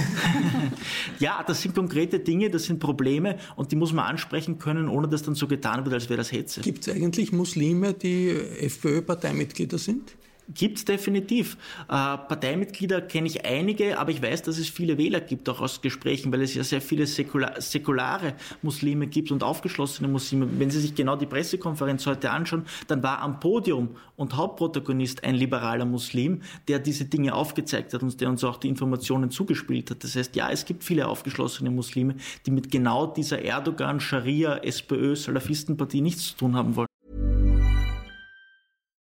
Ja, 1.19 1.43
das 1.45 1.61
sind 1.61 1.75
konkrete 1.75 2.19
Dinge, 2.19 2.49
das 2.49 2.63
sind 2.65 2.79
Probleme 2.79 3.37
und 3.55 3.71
die 3.71 3.75
muss 3.75 3.91
man 3.91 4.05
ansprechen 4.05 4.59
können, 4.59 4.87
ohne 4.87 5.07
dass 5.07 5.23
dann 5.23 5.35
so 5.35 5.47
getan 5.47 5.83
wird, 5.83 5.93
als 5.93 6.09
wäre 6.09 6.17
das 6.17 6.31
Hetze. 6.31 6.61
Gibt 6.61 6.87
es 6.87 6.93
eigentlich 6.93 7.31
Muslime, 7.31 7.93
die 7.93 8.29
FPÖ-Parteimitglieder 8.29 9.77
sind? 9.77 10.15
Gibt 10.49 10.77
es 10.77 10.85
definitiv. 10.85 11.55
Äh, 11.83 11.87
Parteimitglieder 11.87 12.99
kenne 13.01 13.27
ich 13.27 13.45
einige, 13.45 13.97
aber 13.97 14.11
ich 14.11 14.21
weiß, 14.21 14.41
dass 14.41 14.57
es 14.57 14.67
viele 14.67 14.97
Wähler 14.97 15.21
gibt, 15.21 15.47
auch 15.47 15.61
aus 15.61 15.81
Gesprächen, 15.81 16.33
weil 16.33 16.41
es 16.41 16.53
ja 16.53 16.65
sehr 16.65 16.81
viele 16.81 17.07
säkula 17.07 17.61
säkulare 17.61 18.33
Muslime 18.61 19.07
gibt 19.07 19.31
und 19.31 19.41
aufgeschlossene 19.41 20.09
Muslime. 20.09 20.47
Wenn 20.59 20.69
Sie 20.69 20.81
sich 20.81 20.95
genau 20.95 21.15
die 21.15 21.27
Pressekonferenz 21.27 22.05
heute 22.07 22.31
anschauen, 22.31 22.65
dann 22.87 23.01
war 23.01 23.21
am 23.21 23.39
Podium 23.39 23.95
und 24.17 24.35
Hauptprotagonist 24.35 25.23
ein 25.23 25.35
liberaler 25.35 25.85
Muslim, 25.85 26.41
der 26.67 26.79
diese 26.79 27.05
Dinge 27.05 27.33
aufgezeigt 27.33 27.93
hat 27.93 28.03
und 28.03 28.19
der 28.19 28.29
uns 28.29 28.43
auch 28.43 28.57
die 28.57 28.67
Informationen 28.67 29.31
zugespielt 29.31 29.91
hat. 29.91 30.03
Das 30.03 30.15
heißt, 30.17 30.35
ja, 30.35 30.51
es 30.51 30.65
gibt 30.65 30.83
viele 30.83 31.07
aufgeschlossene 31.07 31.71
Muslime, 31.71 32.15
die 32.45 32.51
mit 32.51 32.69
genau 32.69 33.07
dieser 33.07 33.41
Erdogan, 33.41 34.01
Scharia, 34.01 34.57
SPÖ, 34.57 35.15
Salafistenpartie 35.15 36.01
nichts 36.01 36.27
zu 36.27 36.35
tun 36.35 36.57
haben 36.57 36.75
wollen. 36.75 36.92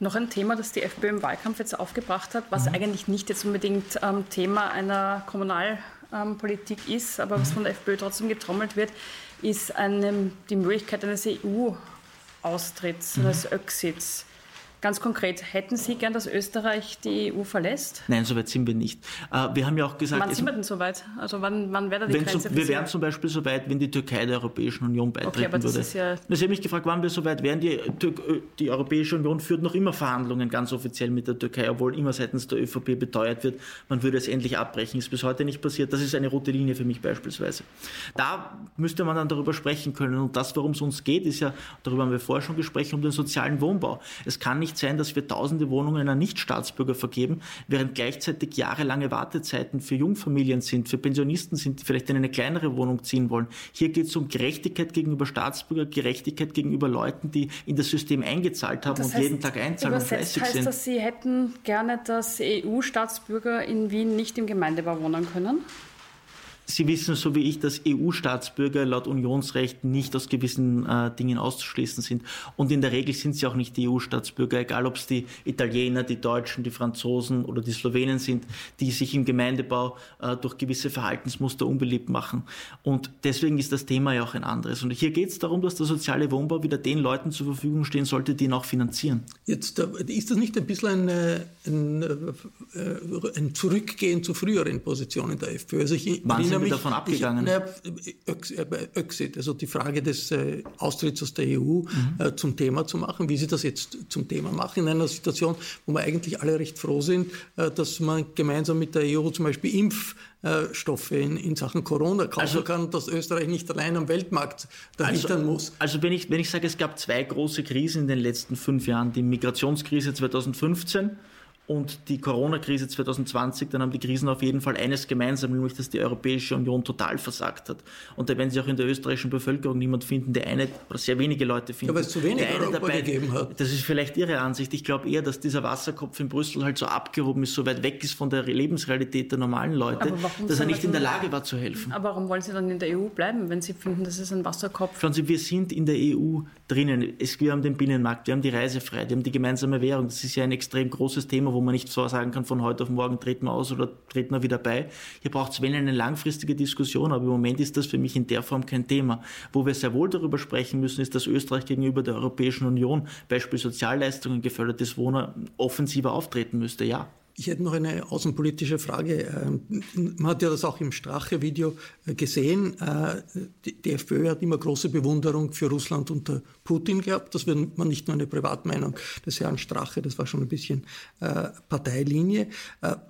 Noch 0.00 0.14
ein 0.14 0.30
Thema, 0.30 0.54
das 0.54 0.70
die 0.72 0.82
FPÖ 0.82 1.08
im 1.08 1.22
Wahlkampf 1.22 1.58
jetzt 1.58 1.78
aufgebracht 1.78 2.34
hat, 2.34 2.44
Mhm. 2.44 2.50
was 2.50 2.68
eigentlich 2.68 3.08
nicht 3.08 3.28
jetzt 3.28 3.44
unbedingt 3.44 3.98
ähm, 4.02 4.28
Thema 4.30 4.70
einer 4.70 5.22
Kommunalpolitik 5.26 6.88
ist, 6.88 7.18
aber 7.18 7.36
Mhm. 7.36 7.40
was 7.42 7.52
von 7.52 7.64
der 7.64 7.72
FPÖ 7.72 7.96
trotzdem 7.96 8.28
getrommelt 8.28 8.76
wird, 8.76 8.92
ist 9.42 9.74
eine, 9.74 10.30
die 10.50 10.56
Möglichkeit 10.56 11.02
eines 11.04 11.26
EU-Austritts, 11.26 13.16
Mhm. 13.16 13.24
eines 13.26 13.50
Öxits. 13.50 14.24
Ganz 14.80 15.00
konkret, 15.00 15.42
hätten 15.52 15.76
Sie 15.76 15.96
gern, 15.96 16.12
dass 16.12 16.26
Österreich 16.28 16.98
die 17.02 17.32
EU 17.34 17.42
verlässt? 17.42 18.04
Nein, 18.06 18.24
so 18.24 18.36
weit 18.36 18.48
sind 18.48 18.64
wir 18.66 18.74
nicht. 18.74 19.04
Äh, 19.32 19.48
Wir 19.54 19.66
haben 19.66 19.76
ja 19.76 19.84
auch 19.86 19.98
gesagt, 19.98 20.22
Wann 20.22 20.32
sind 20.32 20.44
wir 20.46 20.52
denn 20.52 20.62
so 20.62 20.78
weit? 20.78 21.04
Also 21.18 21.42
wann, 21.42 21.72
wann 21.72 21.90
wäre 21.90 22.02
da 22.02 22.06
die 22.06 22.18
Grenze 22.24 22.48
für 22.48 22.54
wir 22.56 22.68
wären 22.68 22.86
zum 22.86 23.00
Beispiel 23.00 23.28
so 23.28 23.44
weit, 23.44 23.68
wenn 23.68 23.80
die 23.80 23.90
Türkei 23.90 24.24
der 24.24 24.36
Europäischen 24.38 24.84
Union 24.84 25.12
beitreten 25.12 25.46
aber 25.46 25.58
das 25.58 25.72
würde. 25.72 25.80
ist 25.80 25.94
ja- 25.94 26.16
Sie 26.28 26.44
haben 26.44 26.50
mich 26.50 26.60
gefragt, 26.62 26.86
wann 26.86 27.02
wir 27.02 27.10
so 27.10 27.24
weit 27.24 27.42
wären. 27.42 27.58
Die, 27.58 27.72
äh, 27.72 27.90
die 28.60 28.70
Europäische 28.70 29.16
Union 29.16 29.40
führt 29.40 29.62
noch 29.62 29.74
immer 29.74 29.92
Verhandlungen 29.92 30.48
ganz 30.48 30.72
offiziell 30.72 31.10
mit 31.10 31.26
der 31.26 31.36
Türkei, 31.38 31.68
obwohl 31.68 31.98
immer 31.98 32.12
seitens 32.12 32.46
der 32.46 32.60
ÖVP 32.62 32.94
beteuert 32.94 33.42
wird, 33.42 33.60
man 33.88 34.00
würde 34.04 34.16
es 34.16 34.28
endlich 34.28 34.58
abbrechen. 34.58 34.98
Ist 34.98 35.10
bis 35.10 35.24
heute 35.24 35.44
nicht 35.44 35.60
passiert. 35.60 35.92
Das 35.92 36.00
ist 36.00 36.14
eine 36.14 36.28
rote 36.28 36.52
Linie 36.52 36.76
für 36.76 36.84
mich 36.84 37.00
beispielsweise. 37.00 37.64
Da 38.14 38.56
müsste 38.76 39.04
man 39.04 39.16
dann 39.16 39.28
darüber 39.28 39.52
sprechen 39.52 39.92
können. 39.92 40.18
Und 40.18 40.36
das, 40.36 40.54
worum 40.54 40.70
es 40.70 40.80
uns 40.80 41.02
geht, 41.02 41.24
ist 41.26 41.40
ja, 41.40 41.52
darüber 41.82 42.04
haben 42.04 42.12
wir 42.12 42.20
vorher 42.20 42.42
schon 42.46 42.56
gesprochen, 42.56 42.94
um 42.94 43.02
den 43.02 43.10
sozialen 43.10 43.60
Wohnbau. 43.60 44.00
Es 44.24 44.38
kann 44.38 44.60
nicht 44.60 44.67
sein, 44.76 44.98
dass 44.98 45.16
wir 45.16 45.26
tausende 45.26 45.70
Wohnungen 45.70 46.08
an 46.08 46.18
Nichtstaatsbürger 46.18 46.94
vergeben, 46.94 47.40
während 47.68 47.94
gleichzeitig 47.94 48.56
jahrelange 48.56 49.10
Wartezeiten 49.10 49.80
für 49.80 49.94
Jungfamilien 49.94 50.60
sind, 50.60 50.88
für 50.88 50.98
Pensionisten 50.98 51.56
sind, 51.56 51.80
die 51.80 51.84
vielleicht 51.84 52.10
in 52.10 52.16
eine 52.16 52.28
kleinere 52.28 52.76
Wohnung 52.76 53.04
ziehen 53.04 53.30
wollen. 53.30 53.46
Hier 53.72 53.90
geht 53.90 54.06
es 54.06 54.16
um 54.16 54.28
Gerechtigkeit 54.28 54.92
gegenüber 54.92 55.26
Staatsbürger, 55.26 55.86
Gerechtigkeit 55.86 56.54
gegenüber 56.54 56.88
Leuten, 56.88 57.30
die 57.30 57.48
in 57.66 57.76
das 57.76 57.88
System 57.88 58.22
eingezahlt 58.22 58.86
haben 58.86 59.02
und 59.02 59.14
jeden 59.16 59.40
Tag 59.40 59.56
einzahlen 59.56 59.94
und 59.94 60.02
fleißig 60.02 60.42
heißt 60.42 60.52
sind. 60.52 60.66
das, 60.66 60.84
Sie 60.84 61.00
hätten 61.00 61.54
gerne, 61.64 62.00
dass 62.04 62.40
EU-Staatsbürger 62.40 63.64
in 63.64 63.90
Wien 63.90 64.16
nicht 64.16 64.38
im 64.38 64.46
Gemeindebau 64.46 65.00
wohnen 65.00 65.26
können? 65.32 65.60
Sie 66.70 66.86
wissen 66.86 67.14
so 67.14 67.34
wie 67.34 67.44
ich, 67.44 67.60
dass 67.60 67.80
EU-Staatsbürger 67.88 68.84
laut 68.84 69.06
Unionsrecht 69.06 69.84
nicht 69.84 70.14
aus 70.14 70.28
gewissen 70.28 70.84
äh, 70.84 71.10
Dingen 71.16 71.38
auszuschließen 71.38 72.02
sind. 72.02 72.22
Und 72.56 72.70
in 72.70 72.82
der 72.82 72.92
Regel 72.92 73.14
sind 73.14 73.34
sie 73.34 73.46
auch 73.46 73.54
nicht 73.54 73.78
die 73.78 73.88
EU-Staatsbürger, 73.88 74.60
egal 74.60 74.84
ob 74.84 74.96
es 74.96 75.06
die 75.06 75.24
Italiener, 75.46 76.02
die 76.02 76.20
Deutschen, 76.20 76.64
die 76.64 76.70
Franzosen 76.70 77.46
oder 77.46 77.62
die 77.62 77.72
Slowenen 77.72 78.18
sind, 78.18 78.44
die 78.80 78.90
sich 78.90 79.14
im 79.14 79.24
Gemeindebau 79.24 79.96
äh, 80.20 80.36
durch 80.36 80.58
gewisse 80.58 80.90
Verhaltensmuster 80.90 81.66
unbeliebt 81.66 82.10
machen. 82.10 82.42
Und 82.82 83.10
deswegen 83.24 83.56
ist 83.56 83.72
das 83.72 83.86
Thema 83.86 84.12
ja 84.12 84.22
auch 84.22 84.34
ein 84.34 84.44
anderes. 84.44 84.82
Und 84.82 84.90
hier 84.90 85.10
geht 85.10 85.30
es 85.30 85.38
darum, 85.38 85.62
dass 85.62 85.76
der 85.76 85.86
soziale 85.86 86.30
Wohnbau 86.30 86.62
wieder 86.62 86.76
den 86.76 86.98
Leuten 86.98 87.32
zur 87.32 87.46
Verfügung 87.46 87.86
stehen 87.86 88.04
sollte, 88.04 88.34
die 88.34 88.44
ihn 88.44 88.52
auch 88.52 88.66
finanzieren. 88.66 89.22
Jetzt 89.46 89.78
äh, 89.78 89.86
ist 90.06 90.30
das 90.30 90.36
nicht 90.36 90.54
ein 90.58 90.66
bisschen 90.66 90.88
ein, 90.88 91.08
äh, 91.08 91.40
ein, 91.66 92.02
äh, 92.02 93.38
ein 93.38 93.54
Zurückgehen 93.54 94.22
zu 94.22 94.34
früheren 94.34 94.82
Positionen 94.82 95.38
der 95.38 95.54
FPÖ? 95.54 95.80
Also 95.80 95.94
ich 95.94 96.22
sind 96.58 96.70
wir 96.70 96.76
davon 96.76 96.92
abgegangen? 96.92 97.46
Ich, 97.46 98.16
na, 98.26 98.96
Öxit, 98.96 99.36
also 99.36 99.54
die 99.54 99.66
Frage 99.66 100.02
des 100.02 100.30
äh, 100.30 100.62
Austritts 100.78 101.22
aus 101.22 101.34
der 101.34 101.46
EU 101.58 101.82
mhm. 101.82 101.86
äh, 102.18 102.36
zum 102.36 102.56
Thema 102.56 102.86
zu 102.86 102.98
machen, 102.98 103.28
wie 103.28 103.36
Sie 103.36 103.46
das 103.46 103.62
jetzt 103.62 103.96
zum 104.08 104.28
Thema 104.28 104.52
machen, 104.52 104.82
in 104.84 104.88
einer 104.88 105.08
Situation, 105.08 105.56
wo 105.86 105.92
wir 105.92 106.00
eigentlich 106.00 106.40
alle 106.40 106.58
recht 106.58 106.78
froh 106.78 107.00
sind, 107.00 107.30
äh, 107.56 107.70
dass 107.70 108.00
man 108.00 108.26
gemeinsam 108.34 108.78
mit 108.78 108.94
der 108.94 109.02
EU 109.04 109.30
zum 109.30 109.44
Beispiel 109.44 109.74
Impfstoffe 109.74 111.12
in, 111.12 111.36
in 111.36 111.56
Sachen 111.56 111.84
Corona 111.84 112.26
kaufen 112.26 112.40
also, 112.40 112.62
kann, 112.62 112.90
dass 112.90 113.08
Österreich 113.08 113.48
nicht 113.48 113.70
allein 113.70 113.96
am 113.96 114.08
Weltmarkt 114.08 114.68
dahinter 114.96 115.34
also, 115.34 115.44
muss. 115.44 115.72
Also 115.78 116.02
wenn 116.02 116.12
ich, 116.12 116.30
wenn 116.30 116.40
ich 116.40 116.50
sage, 116.50 116.66
es 116.66 116.78
gab 116.78 116.98
zwei 116.98 117.22
große 117.22 117.62
Krisen 117.62 118.02
in 118.02 118.08
den 118.08 118.18
letzten 118.18 118.56
fünf 118.56 118.86
Jahren, 118.86 119.12
die 119.12 119.22
Migrationskrise 119.22 120.14
2015 120.14 121.10
und 121.68 122.08
die 122.08 122.18
Corona-Krise 122.18 122.88
2020, 122.88 123.68
dann 123.68 123.82
haben 123.82 123.90
die 123.90 123.98
Krisen 123.98 124.26
auf 124.30 124.42
jeden 124.42 124.62
Fall 124.62 124.78
eines 124.78 125.06
gemeinsam, 125.06 125.52
nämlich 125.52 125.74
dass 125.74 125.90
die 125.90 126.00
Europäische 126.00 126.56
Union 126.56 126.82
total 126.82 127.18
versagt 127.18 127.68
hat. 127.68 127.76
Und 128.16 128.30
da 128.30 128.38
werden 128.38 128.50
Sie 128.50 128.58
auch 128.58 128.66
in 128.66 128.76
der 128.76 128.86
österreichischen 128.86 129.28
Bevölkerung 129.28 129.76
niemand 129.76 130.02
finden, 130.02 130.32
der 130.32 130.46
eine, 130.46 130.68
oder 130.88 130.98
sehr 130.98 131.18
wenige 131.18 131.44
Leute 131.44 131.74
finden. 131.74 131.92
Ja, 131.92 131.94
weil 131.94 132.06
es 132.06 132.08
zu 132.08 132.22
wenig 132.22 132.46
eine 132.46 132.58
Europa 132.58 132.78
dabei, 132.78 133.00
gegeben 133.02 133.34
hat. 133.34 133.60
Das 133.60 133.70
ist 133.70 133.82
vielleicht 133.82 134.16
Ihre 134.16 134.40
Ansicht. 134.40 134.72
Ich 134.72 134.82
glaube 134.82 135.10
eher, 135.10 135.20
dass 135.20 135.40
dieser 135.40 135.62
Wasserkopf 135.62 136.18
in 136.20 136.30
Brüssel 136.30 136.64
halt 136.64 136.78
so 136.78 136.86
abgehoben 136.86 137.42
ist, 137.42 137.52
so 137.52 137.66
weit 137.66 137.82
weg 137.82 138.02
ist 138.02 138.14
von 138.14 138.30
der 138.30 138.44
Lebensrealität 138.44 139.30
der 139.30 139.38
normalen 139.38 139.74
Leute, 139.74 140.14
dass 140.48 140.60
er 140.60 140.66
nicht 140.66 140.84
in 140.84 140.92
der 140.92 141.02
Lage 141.02 141.30
war 141.30 141.44
zu 141.44 141.58
helfen. 141.58 141.92
Aber 141.92 142.08
warum 142.08 142.30
wollen 142.30 142.40
Sie 142.40 142.52
dann 142.52 142.70
in 142.70 142.78
der 142.78 142.98
EU 142.98 143.08
bleiben, 143.08 143.50
wenn 143.50 143.60
Sie 143.60 143.74
finden, 143.74 144.04
das 144.04 144.18
ist 144.18 144.32
ein 144.32 144.42
Wasserkopf? 144.42 144.98
Schauen 144.98 145.12
Sie, 145.12 145.28
wir 145.28 145.38
sind 145.38 145.72
in 145.72 145.84
der 145.84 145.96
EU 145.96 146.40
drinnen. 146.66 147.12
Es, 147.18 147.38
wir 147.40 147.52
haben 147.52 147.60
den 147.60 147.76
Binnenmarkt, 147.76 148.26
wir 148.26 148.32
haben 148.32 148.40
die 148.40 148.48
Reisefreiheit, 148.48 149.10
wir 149.10 149.16
haben 149.16 149.22
die 149.22 149.32
gemeinsame 149.32 149.82
Währung. 149.82 150.06
Das 150.06 150.24
ist 150.24 150.34
ja 150.34 150.44
ein 150.44 150.52
extrem 150.52 150.88
großes 150.88 151.26
Thema, 151.26 151.52
wo 151.58 151.60
man 151.60 151.72
nicht 151.72 151.88
so 151.88 152.06
sagen 152.06 152.30
kann, 152.30 152.44
von 152.44 152.62
heute 152.62 152.84
auf 152.84 152.88
morgen 152.88 153.18
treten 153.18 153.46
wir 153.46 153.52
aus 153.52 153.72
oder 153.72 153.88
treten 154.08 154.32
wir 154.32 154.44
wieder 154.44 154.58
bei. 154.58 154.88
Hier 155.22 155.32
braucht 155.32 155.50
es 155.50 155.60
wenn 155.60 155.74
eine 155.74 155.90
langfristige 155.90 156.54
Diskussion, 156.54 157.10
aber 157.10 157.24
im 157.24 157.30
Moment 157.30 157.58
ist 157.58 157.76
das 157.76 157.86
für 157.86 157.98
mich 157.98 158.14
in 158.14 158.28
der 158.28 158.44
Form 158.44 158.64
kein 158.64 158.86
Thema. 158.86 159.22
Wo 159.52 159.66
wir 159.66 159.74
sehr 159.74 159.92
wohl 159.92 160.08
darüber 160.08 160.38
sprechen 160.38 160.78
müssen, 160.78 161.00
ist, 161.00 161.16
dass 161.16 161.26
Österreich 161.26 161.64
gegenüber 161.64 162.04
der 162.04 162.14
Europäischen 162.14 162.64
Union, 162.64 163.08
Beispiel 163.28 163.58
Sozialleistungen, 163.58 164.40
gefördertes 164.40 164.96
Wohnen, 164.96 165.50
offensiver 165.56 166.12
auftreten 166.12 166.60
müsste, 166.60 166.84
ja. 166.84 167.08
Ich 167.40 167.46
hätte 167.46 167.62
noch 167.62 167.72
eine 167.72 168.10
außenpolitische 168.10 168.80
Frage. 168.80 169.32
Ähm, 169.44 169.84
man 170.16 170.32
hat 170.32 170.42
ja 170.42 170.50
das 170.50 170.64
auch 170.64 170.80
im 170.80 170.90
Strache-Video 170.90 171.76
äh, 172.04 172.14
gesehen. 172.14 172.76
Äh, 172.80 173.22
die 173.64 173.92
FPÖ 173.92 174.30
hat 174.30 174.42
immer 174.42 174.58
große 174.58 174.88
Bewunderung 174.88 175.52
für 175.52 175.70
Russland 175.70 176.10
unter 176.10 176.42
Putin 176.64 177.00
gehabt. 177.00 177.36
Das 177.36 177.46
war 177.46 177.54
nicht 177.84 178.08
nur 178.08 178.14
eine 178.14 178.26
Privatmeinung 178.26 178.96
des 179.24 179.38
Herrn 179.38 179.56
Strache, 179.56 180.02
das 180.02 180.18
war 180.18 180.26
schon 180.26 180.42
ein 180.42 180.48
bisschen 180.48 180.84
äh, 181.20 181.50
Parteilinie. 181.68 182.48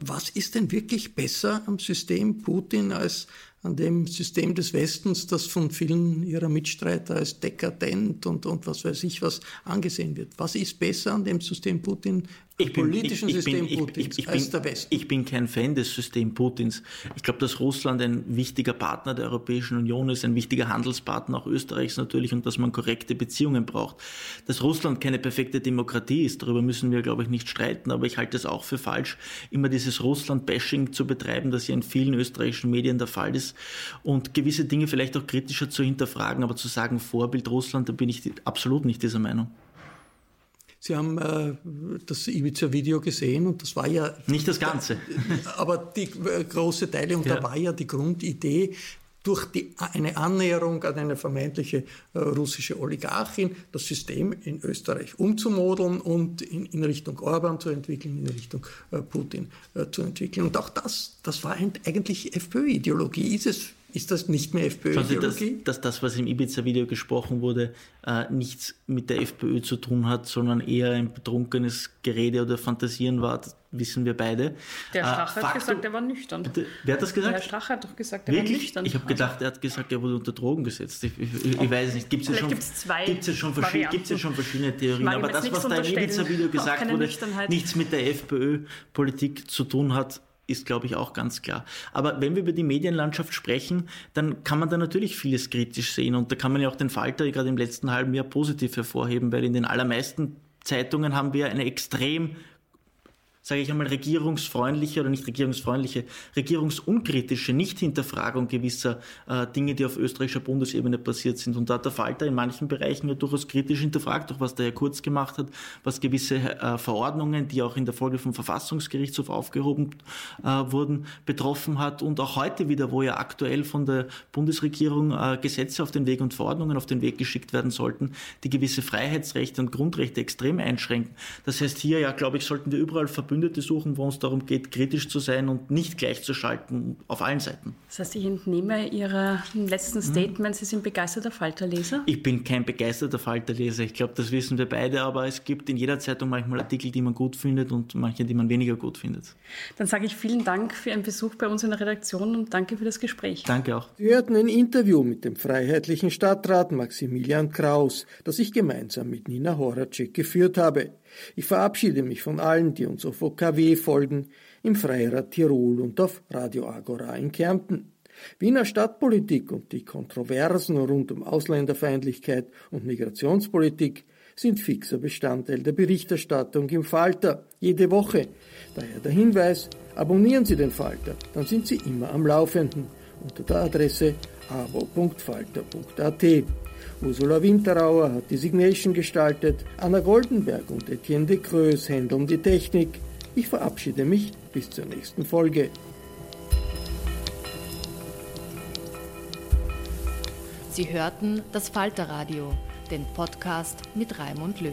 Was 0.01 0.29
ist 0.29 0.55
denn 0.55 0.71
wirklich 0.71 1.15
besser 1.15 1.63
am 1.67 1.79
System 1.79 2.43
Putin 2.43 2.93
als 2.93 3.29
an 3.63 3.75
dem 3.75 4.07
System 4.07 4.55
des 4.55 4.73
Westens, 4.73 5.27
das 5.27 5.47
von 5.47 5.71
vielen 5.71 6.23
ihrer 6.23 6.49
Mitstreiter 6.49 7.17
als 7.17 7.41
dekadent 7.41 8.25
und, 8.27 8.47
und 8.47 8.67
was 8.67 8.85
weiß 8.85 9.03
ich 9.03 9.21
was 9.21 9.41
angesehen 9.65 10.17
wird. 10.17 10.35
Was 10.37 10.55
ist 10.55 10.79
besser 10.79 11.15
an 11.15 11.25
dem 11.25 11.41
System 11.41 11.83
Putin, 11.83 12.29
ich 12.61 12.73
bin, 12.73 12.91
politischen 12.91 13.29
ich, 13.29 13.37
ich 13.37 13.45
System 13.45 13.69
bin, 13.69 13.79
Putins 13.79 14.19
ich, 14.19 14.29
als 14.29 14.43
bin, 14.43 14.51
der 14.51 14.65
Westen? 14.65 14.95
Ich 14.95 15.07
bin 15.07 15.25
kein 15.25 15.47
Fan 15.47 15.77
des 15.77 15.95
Systems 15.95 16.35
Putins. 16.35 16.83
Ich 17.15 17.23
glaube, 17.23 17.39
dass 17.39 17.61
Russland 17.61 18.03
ein 18.03 18.25
wichtiger 18.37 18.73
Partner 18.73 19.15
der 19.15 19.27
Europäischen 19.27 19.79
Union 19.79 20.09
ist, 20.09 20.25
ein 20.25 20.35
wichtiger 20.35 20.69
Handelspartner 20.69 21.39
auch 21.39 21.47
Österreichs 21.47 21.97
natürlich 21.97 22.33
und 22.33 22.45
dass 22.47 22.59
man 22.59 22.73
korrekte 22.73 23.15
Beziehungen 23.15 23.65
braucht. 23.65 23.97
Dass 24.47 24.63
Russland 24.63 25.01
keine 25.01 25.21
perfekte 25.21 25.61
Demokratie 25.61 26.25
ist, 26.25 26.43
darüber 26.43 26.61
müssen 26.61 26.91
wir, 26.91 27.03
glaube 27.03 27.23
ich, 27.23 27.29
nicht 27.29 27.49
streiten, 27.49 27.93
aber 27.93 28.07
ich 28.07 28.19
halte 28.19 28.37
es 28.37 28.45
auch 28.45 28.65
für 28.65 28.79
falsch, 28.79 29.19
immer 29.51 29.69
dieses 29.69 30.03
Russland-Bashing 30.03 30.93
zu 30.93 31.07
betreiben, 31.07 31.53
das 31.53 31.69
ja 31.69 31.75
in 31.75 31.83
vielen 31.83 32.15
österreichischen 32.15 32.71
Medien 32.71 32.99
der 32.99 33.07
Fall 33.07 33.37
ist 33.37 33.55
und 34.03 34.35
gewisse 34.35 34.65
Dinge 34.65 34.89
vielleicht 34.89 35.17
auch 35.17 35.29
kritischer 35.29 35.71
zu 35.71 35.85
hinterfragen, 35.85 36.43
aber 36.43 36.57
zu 36.57 36.67
sagen, 36.67 36.99
Vorbild 36.99 37.49
Russland, 37.49 37.89
da 37.89 37.93
bin 37.93 38.09
ich 38.09 38.23
absolut 38.45 38.85
nicht 38.85 39.03
dieser 39.03 39.21
Meinung. 39.21 39.49
Sie 40.81 40.95
haben 40.95 41.19
äh, 41.19 41.55
das 42.07 42.29
Ibiza-Video 42.29 43.01
gesehen 43.01 43.47
und 43.47 43.63
das 43.63 43.75
war 43.75 43.89
ja... 43.89 44.15
Nicht 44.27 44.47
das 44.47 44.61
Ganze. 44.61 44.99
Aber 45.57 45.77
die 45.79 46.05
äh, 46.05 46.45
große 46.45 46.91
Teile 46.91 47.17
und 47.17 47.27
ja. 47.27 47.37
da 47.37 47.43
war 47.43 47.57
ja 47.57 47.73
die 47.73 47.87
Grundidee, 47.87 48.75
durch 49.29 49.45
die, 49.47 49.75
eine 49.77 50.17
Annäherung 50.17 50.83
an 50.85 50.95
eine 50.95 51.17
vermeintliche 51.17 51.85
äh, 52.15 52.19
russische 52.19 52.81
Oligarchin 52.81 53.55
das 53.73 53.87
System 53.87 54.35
in 54.45 54.61
Österreich 54.63 55.19
umzumodeln 55.19 56.01
und 56.01 56.41
in, 56.41 56.65
in 56.67 56.83
Richtung 56.85 57.19
Orban 57.19 57.61
zu 57.61 57.69
entwickeln, 57.69 58.21
in 58.21 58.27
Richtung 58.29 58.67
äh, 58.91 59.03
Putin 59.03 59.51
äh, 59.75 59.85
zu 59.91 60.03
entwickeln. 60.03 60.47
Und 60.47 60.57
auch 60.57 60.71
das, 60.71 61.19
das 61.23 61.45
war 61.45 61.57
eigentlich 61.57 62.37
FPÖ-Ideologie. 62.37 63.35
Ist 63.35 63.47
es 63.47 63.69
ist 63.93 64.11
das 64.11 64.29
nicht 64.29 64.53
mehr 64.53 64.67
FPÖ-Ideologie? 64.67 65.63
Dass, 65.65 65.77
dass, 65.77 65.81
das, 65.81 66.03
was 66.03 66.17
im 66.17 66.27
Ibiza-Video 66.27 66.87
gesprochen 66.87 67.41
wurde, 67.41 67.73
äh, 68.07 68.31
nichts 68.31 68.75
mit 68.87 69.09
der 69.09 69.23
FPÖ 69.23 69.63
zu 69.63 69.77
tun 69.77 70.07
hat, 70.07 70.27
sondern 70.27 70.61
eher 70.61 70.93
ein 70.93 71.13
betrunkenes 71.13 71.91
Gerede 72.03 72.43
oder 72.43 72.59
Fantasieren 72.59 73.23
war, 73.23 73.41
wissen 73.71 74.05
wir 74.05 74.15
beide. 74.15 74.55
Der 74.93 75.05
Strache 75.05 75.41
äh, 75.41 75.43
hat 75.43 75.55
gesagt, 75.55 75.85
er 75.85 75.93
war 75.93 76.01
nüchtern. 76.03 76.43
Bitte, 76.43 76.67
wer 76.85 76.95
hat 76.95 77.03
das 77.03 77.15
gesagt? 77.15 77.35
Der 77.35 77.43
Strache 77.43 77.73
hat 77.73 77.85
doch 77.85 77.97
gesagt, 77.97 78.29
er 78.29 78.35
Wirklich? 78.35 78.53
war 78.53 78.59
nüchtern. 78.59 78.87
Ich 78.87 78.95
habe 78.95 79.07
gedacht, 79.07 79.41
er 79.41 79.47
hat 79.49 79.61
gesagt, 79.61 79.91
er 79.91 80.03
wurde 80.03 80.17
unter 80.17 80.33
Drogen 80.33 80.65
gesetzt. 80.65 81.05
Ich, 81.05 81.19
ich, 81.19 81.45
ich, 81.45 81.61
ich 81.61 81.71
weiß 81.71 81.89
es 81.89 81.95
nicht. 81.95 82.11
Gibt 82.11 82.25
es 82.25 82.29
ja 82.29 82.37
schon, 82.37 82.49
gibt's 82.51 83.27
ja 83.27 83.33
schon, 83.33 83.55
verschiedene, 83.55 83.91
gibt's 83.91 84.11
ja 84.11 84.19
schon 84.19 84.35
verschiedene 84.35 84.77
Theorien. 84.77 85.09
Aber 85.09 85.29
das, 85.29 85.51
was 85.51 85.67
da 85.67 85.77
im 85.77 85.85
Ibiza-Video 85.85 86.49
gesagt 86.51 86.91
wurde, 86.91 87.09
nichts 87.49 87.75
mit 87.75 87.91
der 87.91 88.07
FPÖ-Politik 88.07 89.51
zu 89.51 89.65
tun 89.65 89.95
hat, 89.95 90.21
ist, 90.49 90.67
glaube 90.67 90.87
ich, 90.87 90.97
auch 90.97 91.13
ganz 91.13 91.43
klar. 91.43 91.65
Aber 91.93 92.21
wenn 92.21 92.35
wir 92.35 92.43
über 92.43 92.53
die 92.53 92.65
Medienlandschaft 92.65 93.33
sprechen, 93.33 93.89
dann 94.15 94.43
kann 94.43 94.59
man 94.59 94.69
da 94.69 94.77
natürlich 94.77 95.17
vieles 95.17 95.51
kritisch 95.51 95.93
sehen. 95.93 96.15
Und 96.15 96.33
da 96.33 96.37
kann 96.37 96.53
man 96.53 96.61
ja 96.61 96.69
auch 96.69 96.77
den 96.77 96.91
Falter 96.91 97.31
gerade 97.31 97.49
im 97.49 97.57
letzten 97.57 97.93
halben 97.93 98.15
Jahr 98.15 98.25
positiv 98.25 98.77
hervorheben, 98.77 99.31
weil 99.31 99.45
in 99.45 99.53
den 99.53 99.65
allermeisten 99.65 100.37
Zeitungen 100.65 101.15
haben 101.15 101.33
wir 101.33 101.47
eine 101.47 101.65
extrem 101.65 102.37
sage 103.49 103.63
ich 103.63 103.71
einmal, 103.71 103.87
regierungsfreundliche 103.87 105.01
oder 105.01 105.09
nicht 105.09 105.27
regierungsfreundliche, 105.27 106.05
regierungsunkritische 106.37 107.55
Nichthinterfragung 107.55 108.47
gewisser 108.47 109.01
äh, 109.27 109.47
Dinge, 109.47 109.75
die 109.75 109.87
auf 109.87 109.97
österreichischer 109.97 110.41
Bundesebene 110.41 110.99
passiert 110.99 111.39
sind. 111.39 111.57
Und 111.57 111.71
da 111.71 111.75
hat 111.75 111.87
der 111.87 111.93
Falter 111.93 112.27
in 112.27 112.35
manchen 112.35 112.69
Bereichen 112.69 113.09
ja 113.09 113.15
durchaus 113.15 113.49
kritisch 113.49 113.81
hinterfragt, 113.81 114.31
auch 114.33 114.41
was 114.41 114.55
der 114.55 114.67
Herr 114.67 114.73
Kurz 114.73 115.01
gemacht 115.01 115.39
hat, 115.39 115.47
was 115.83 115.99
gewisse 116.01 116.35
äh, 116.35 116.77
Verordnungen, 116.77 117.49
die 117.49 117.63
auch 117.63 117.79
in 117.79 117.87
der 117.87 117.95
Folge 117.95 118.19
vom 118.19 118.35
Verfassungsgerichtshof 118.35 119.31
aufgehoben 119.31 119.93
äh, 120.43 120.47
wurden, 120.47 121.07
betroffen 121.25 121.79
hat. 121.79 122.03
Und 122.03 122.21
auch 122.21 122.37
heute 122.37 122.69
wieder, 122.69 122.93
wo 122.93 123.01
ja 123.01 123.17
aktuell 123.17 123.65
von 123.65 123.87
der 123.87 124.09
Bundesregierung 124.31 125.13
äh, 125.13 125.39
Gesetze 125.41 125.83
auf 125.83 125.91
den 125.91 126.05
Weg 126.05 126.21
und 126.21 126.35
Verordnungen 126.35 126.77
auf 126.77 126.85
den 126.85 127.01
Weg 127.01 127.17
geschickt 127.17 127.55
werden 127.55 127.71
sollten, 127.71 128.13
die 128.45 128.51
gewisse 128.51 128.83
Freiheitsrechte 128.83 129.63
und 129.63 129.73
Grundrechte 129.73 130.21
extrem 130.21 130.59
einschränken. 130.59 131.15
Das 131.47 131.63
heißt, 131.63 131.79
hier 131.79 131.99
ja, 132.01 132.13
glaube 132.13 132.37
ich, 132.37 132.45
sollten 132.45 132.73
wir 132.73 132.79
überall 132.79 133.09
verbünden, 133.09 133.38
Verbündete 133.39 133.63
suchen, 133.63 133.97
wo 133.97 134.09
es 134.09 134.19
darum 134.19 134.47
geht, 134.47 134.73
kritisch 134.73 135.09
zu 135.09 135.21
sein 135.21 135.49
und 135.49 135.71
nicht 135.71 135.97
gleichzuschalten 135.97 136.97
auf 137.07 137.23
allen 137.23 137.39
Seiten. 137.39 137.77
Das 137.87 138.01
heißt, 138.01 138.17
ich 138.17 138.25
entnehme 138.25 138.89
Ihrer 138.89 139.43
letzten 139.55 140.03
Statement, 140.03 140.57
Sie 140.57 140.65
sind 140.65 140.83
begeisterter 140.83 141.31
Falterleser? 141.31 142.03
Ich 142.07 142.23
bin 142.23 142.43
kein 142.43 142.65
begeisterter 142.65 143.19
Falterleser. 143.19 143.85
Ich 143.85 143.95
glaube, 143.95 144.15
das 144.17 144.33
wissen 144.33 144.59
wir 144.59 144.69
beide, 144.69 145.03
aber 145.03 145.27
es 145.27 145.45
gibt 145.45 145.71
in 145.71 145.77
jeder 145.77 145.99
Zeitung 146.01 146.31
manchmal 146.31 146.61
Artikel, 146.61 146.91
die 146.91 147.01
man 147.01 147.15
gut 147.15 147.37
findet 147.37 147.71
und 147.71 147.95
manche, 147.95 148.25
die 148.25 148.35
man 148.35 148.49
weniger 148.49 148.77
gut 148.77 148.99
findet. 148.99 149.37
Dann 149.77 149.87
sage 149.87 150.07
ich 150.07 150.17
vielen 150.17 150.45
Dank 150.45 150.75
für 150.75 150.91
Ihren 150.91 151.03
Besuch 151.03 151.37
bei 151.37 151.47
uns 151.47 151.63
in 151.63 151.71
der 151.71 151.81
Redaktion 151.81 152.35
und 152.35 152.53
danke 152.53 152.77
für 152.77 152.85
das 152.85 152.99
Gespräch. 152.99 153.45
Danke 153.45 153.77
auch. 153.77 153.89
Sie 153.99 154.13
hörten 154.13 154.35
ein 154.35 154.49
Interview 154.49 155.05
mit 155.05 155.25
dem 155.25 155.37
freiheitlichen 155.37 156.11
Stadtrat 156.11 156.73
Maximilian 156.73 157.51
Kraus, 157.51 158.07
das 158.25 158.39
ich 158.41 158.53
gemeinsam 158.53 159.11
mit 159.11 159.29
Nina 159.29 159.57
Horacek 159.57 160.13
geführt 160.13 160.59
habe. 160.59 160.91
Ich 161.37 161.45
verabschiede 161.45 162.03
mich 162.03 162.23
von 162.23 162.41
allen, 162.41 162.75
die 162.75 162.87
uns 162.87 163.05
auf 163.05 163.23
OKW 163.23 163.77
folgen, 163.77 164.29
im 164.63 164.75
Freirad 164.75 165.31
Tirol 165.31 165.81
und 165.81 166.01
auf 166.01 166.23
Radio 166.31 166.69
Agora 166.69 167.17
in 167.17 167.33
Kärnten. 167.33 167.93
Wiener 168.39 168.65
Stadtpolitik 168.65 169.53
und 169.53 169.73
die 169.73 169.85
Kontroversen 169.85 170.77
rund 170.77 171.13
um 171.13 171.23
Ausländerfeindlichkeit 171.23 172.49
und 172.71 172.85
Migrationspolitik 172.85 174.05
sind 174.35 174.61
fixer 174.61 174.99
Bestandteil 174.99 175.63
der 175.63 175.73
Berichterstattung 175.73 176.69
im 176.69 176.85
Falter, 176.85 177.45
jede 177.61 177.91
Woche. 177.91 178.29
Daher 178.75 179.01
der 179.01 179.13
Hinweis, 179.13 179.69
abonnieren 179.97 180.45
Sie 180.45 180.57
den 180.57 180.71
Falter, 180.71 181.17
dann 181.35 181.47
sind 181.47 181.67
Sie 181.67 181.81
immer 181.87 182.13
am 182.13 182.27
Laufenden 182.27 182.87
unter 183.21 183.43
der 183.43 183.57
Adresse 183.57 184.15
abo.falter.at. 184.49 186.25
Ursula 187.01 187.41
Winterauer 187.41 188.13
hat 188.13 188.31
die 188.31 188.37
Signation 188.37 188.93
gestaltet, 188.93 189.65
Anna 189.77 190.01
Goldenberg 190.01 190.69
und 190.71 190.89
Etienne 190.89 191.27
de 191.27 191.39
Creus 191.39 191.89
handeln 191.89 192.27
die 192.27 192.39
Technik. 192.39 192.99
Ich 193.37 193.47
verabschiede 193.47 194.05
mich 194.05 194.33
bis 194.53 194.69
zur 194.69 194.87
nächsten 194.87 195.25
Folge. 195.25 195.71
Sie 200.73 200.93
hörten 200.93 201.43
das 201.53 201.69
Falterradio, 201.69 202.53
den 202.91 203.05
Podcast 203.15 203.81
mit 203.95 204.19
Raimund 204.19 204.61
Löw. 204.61 204.73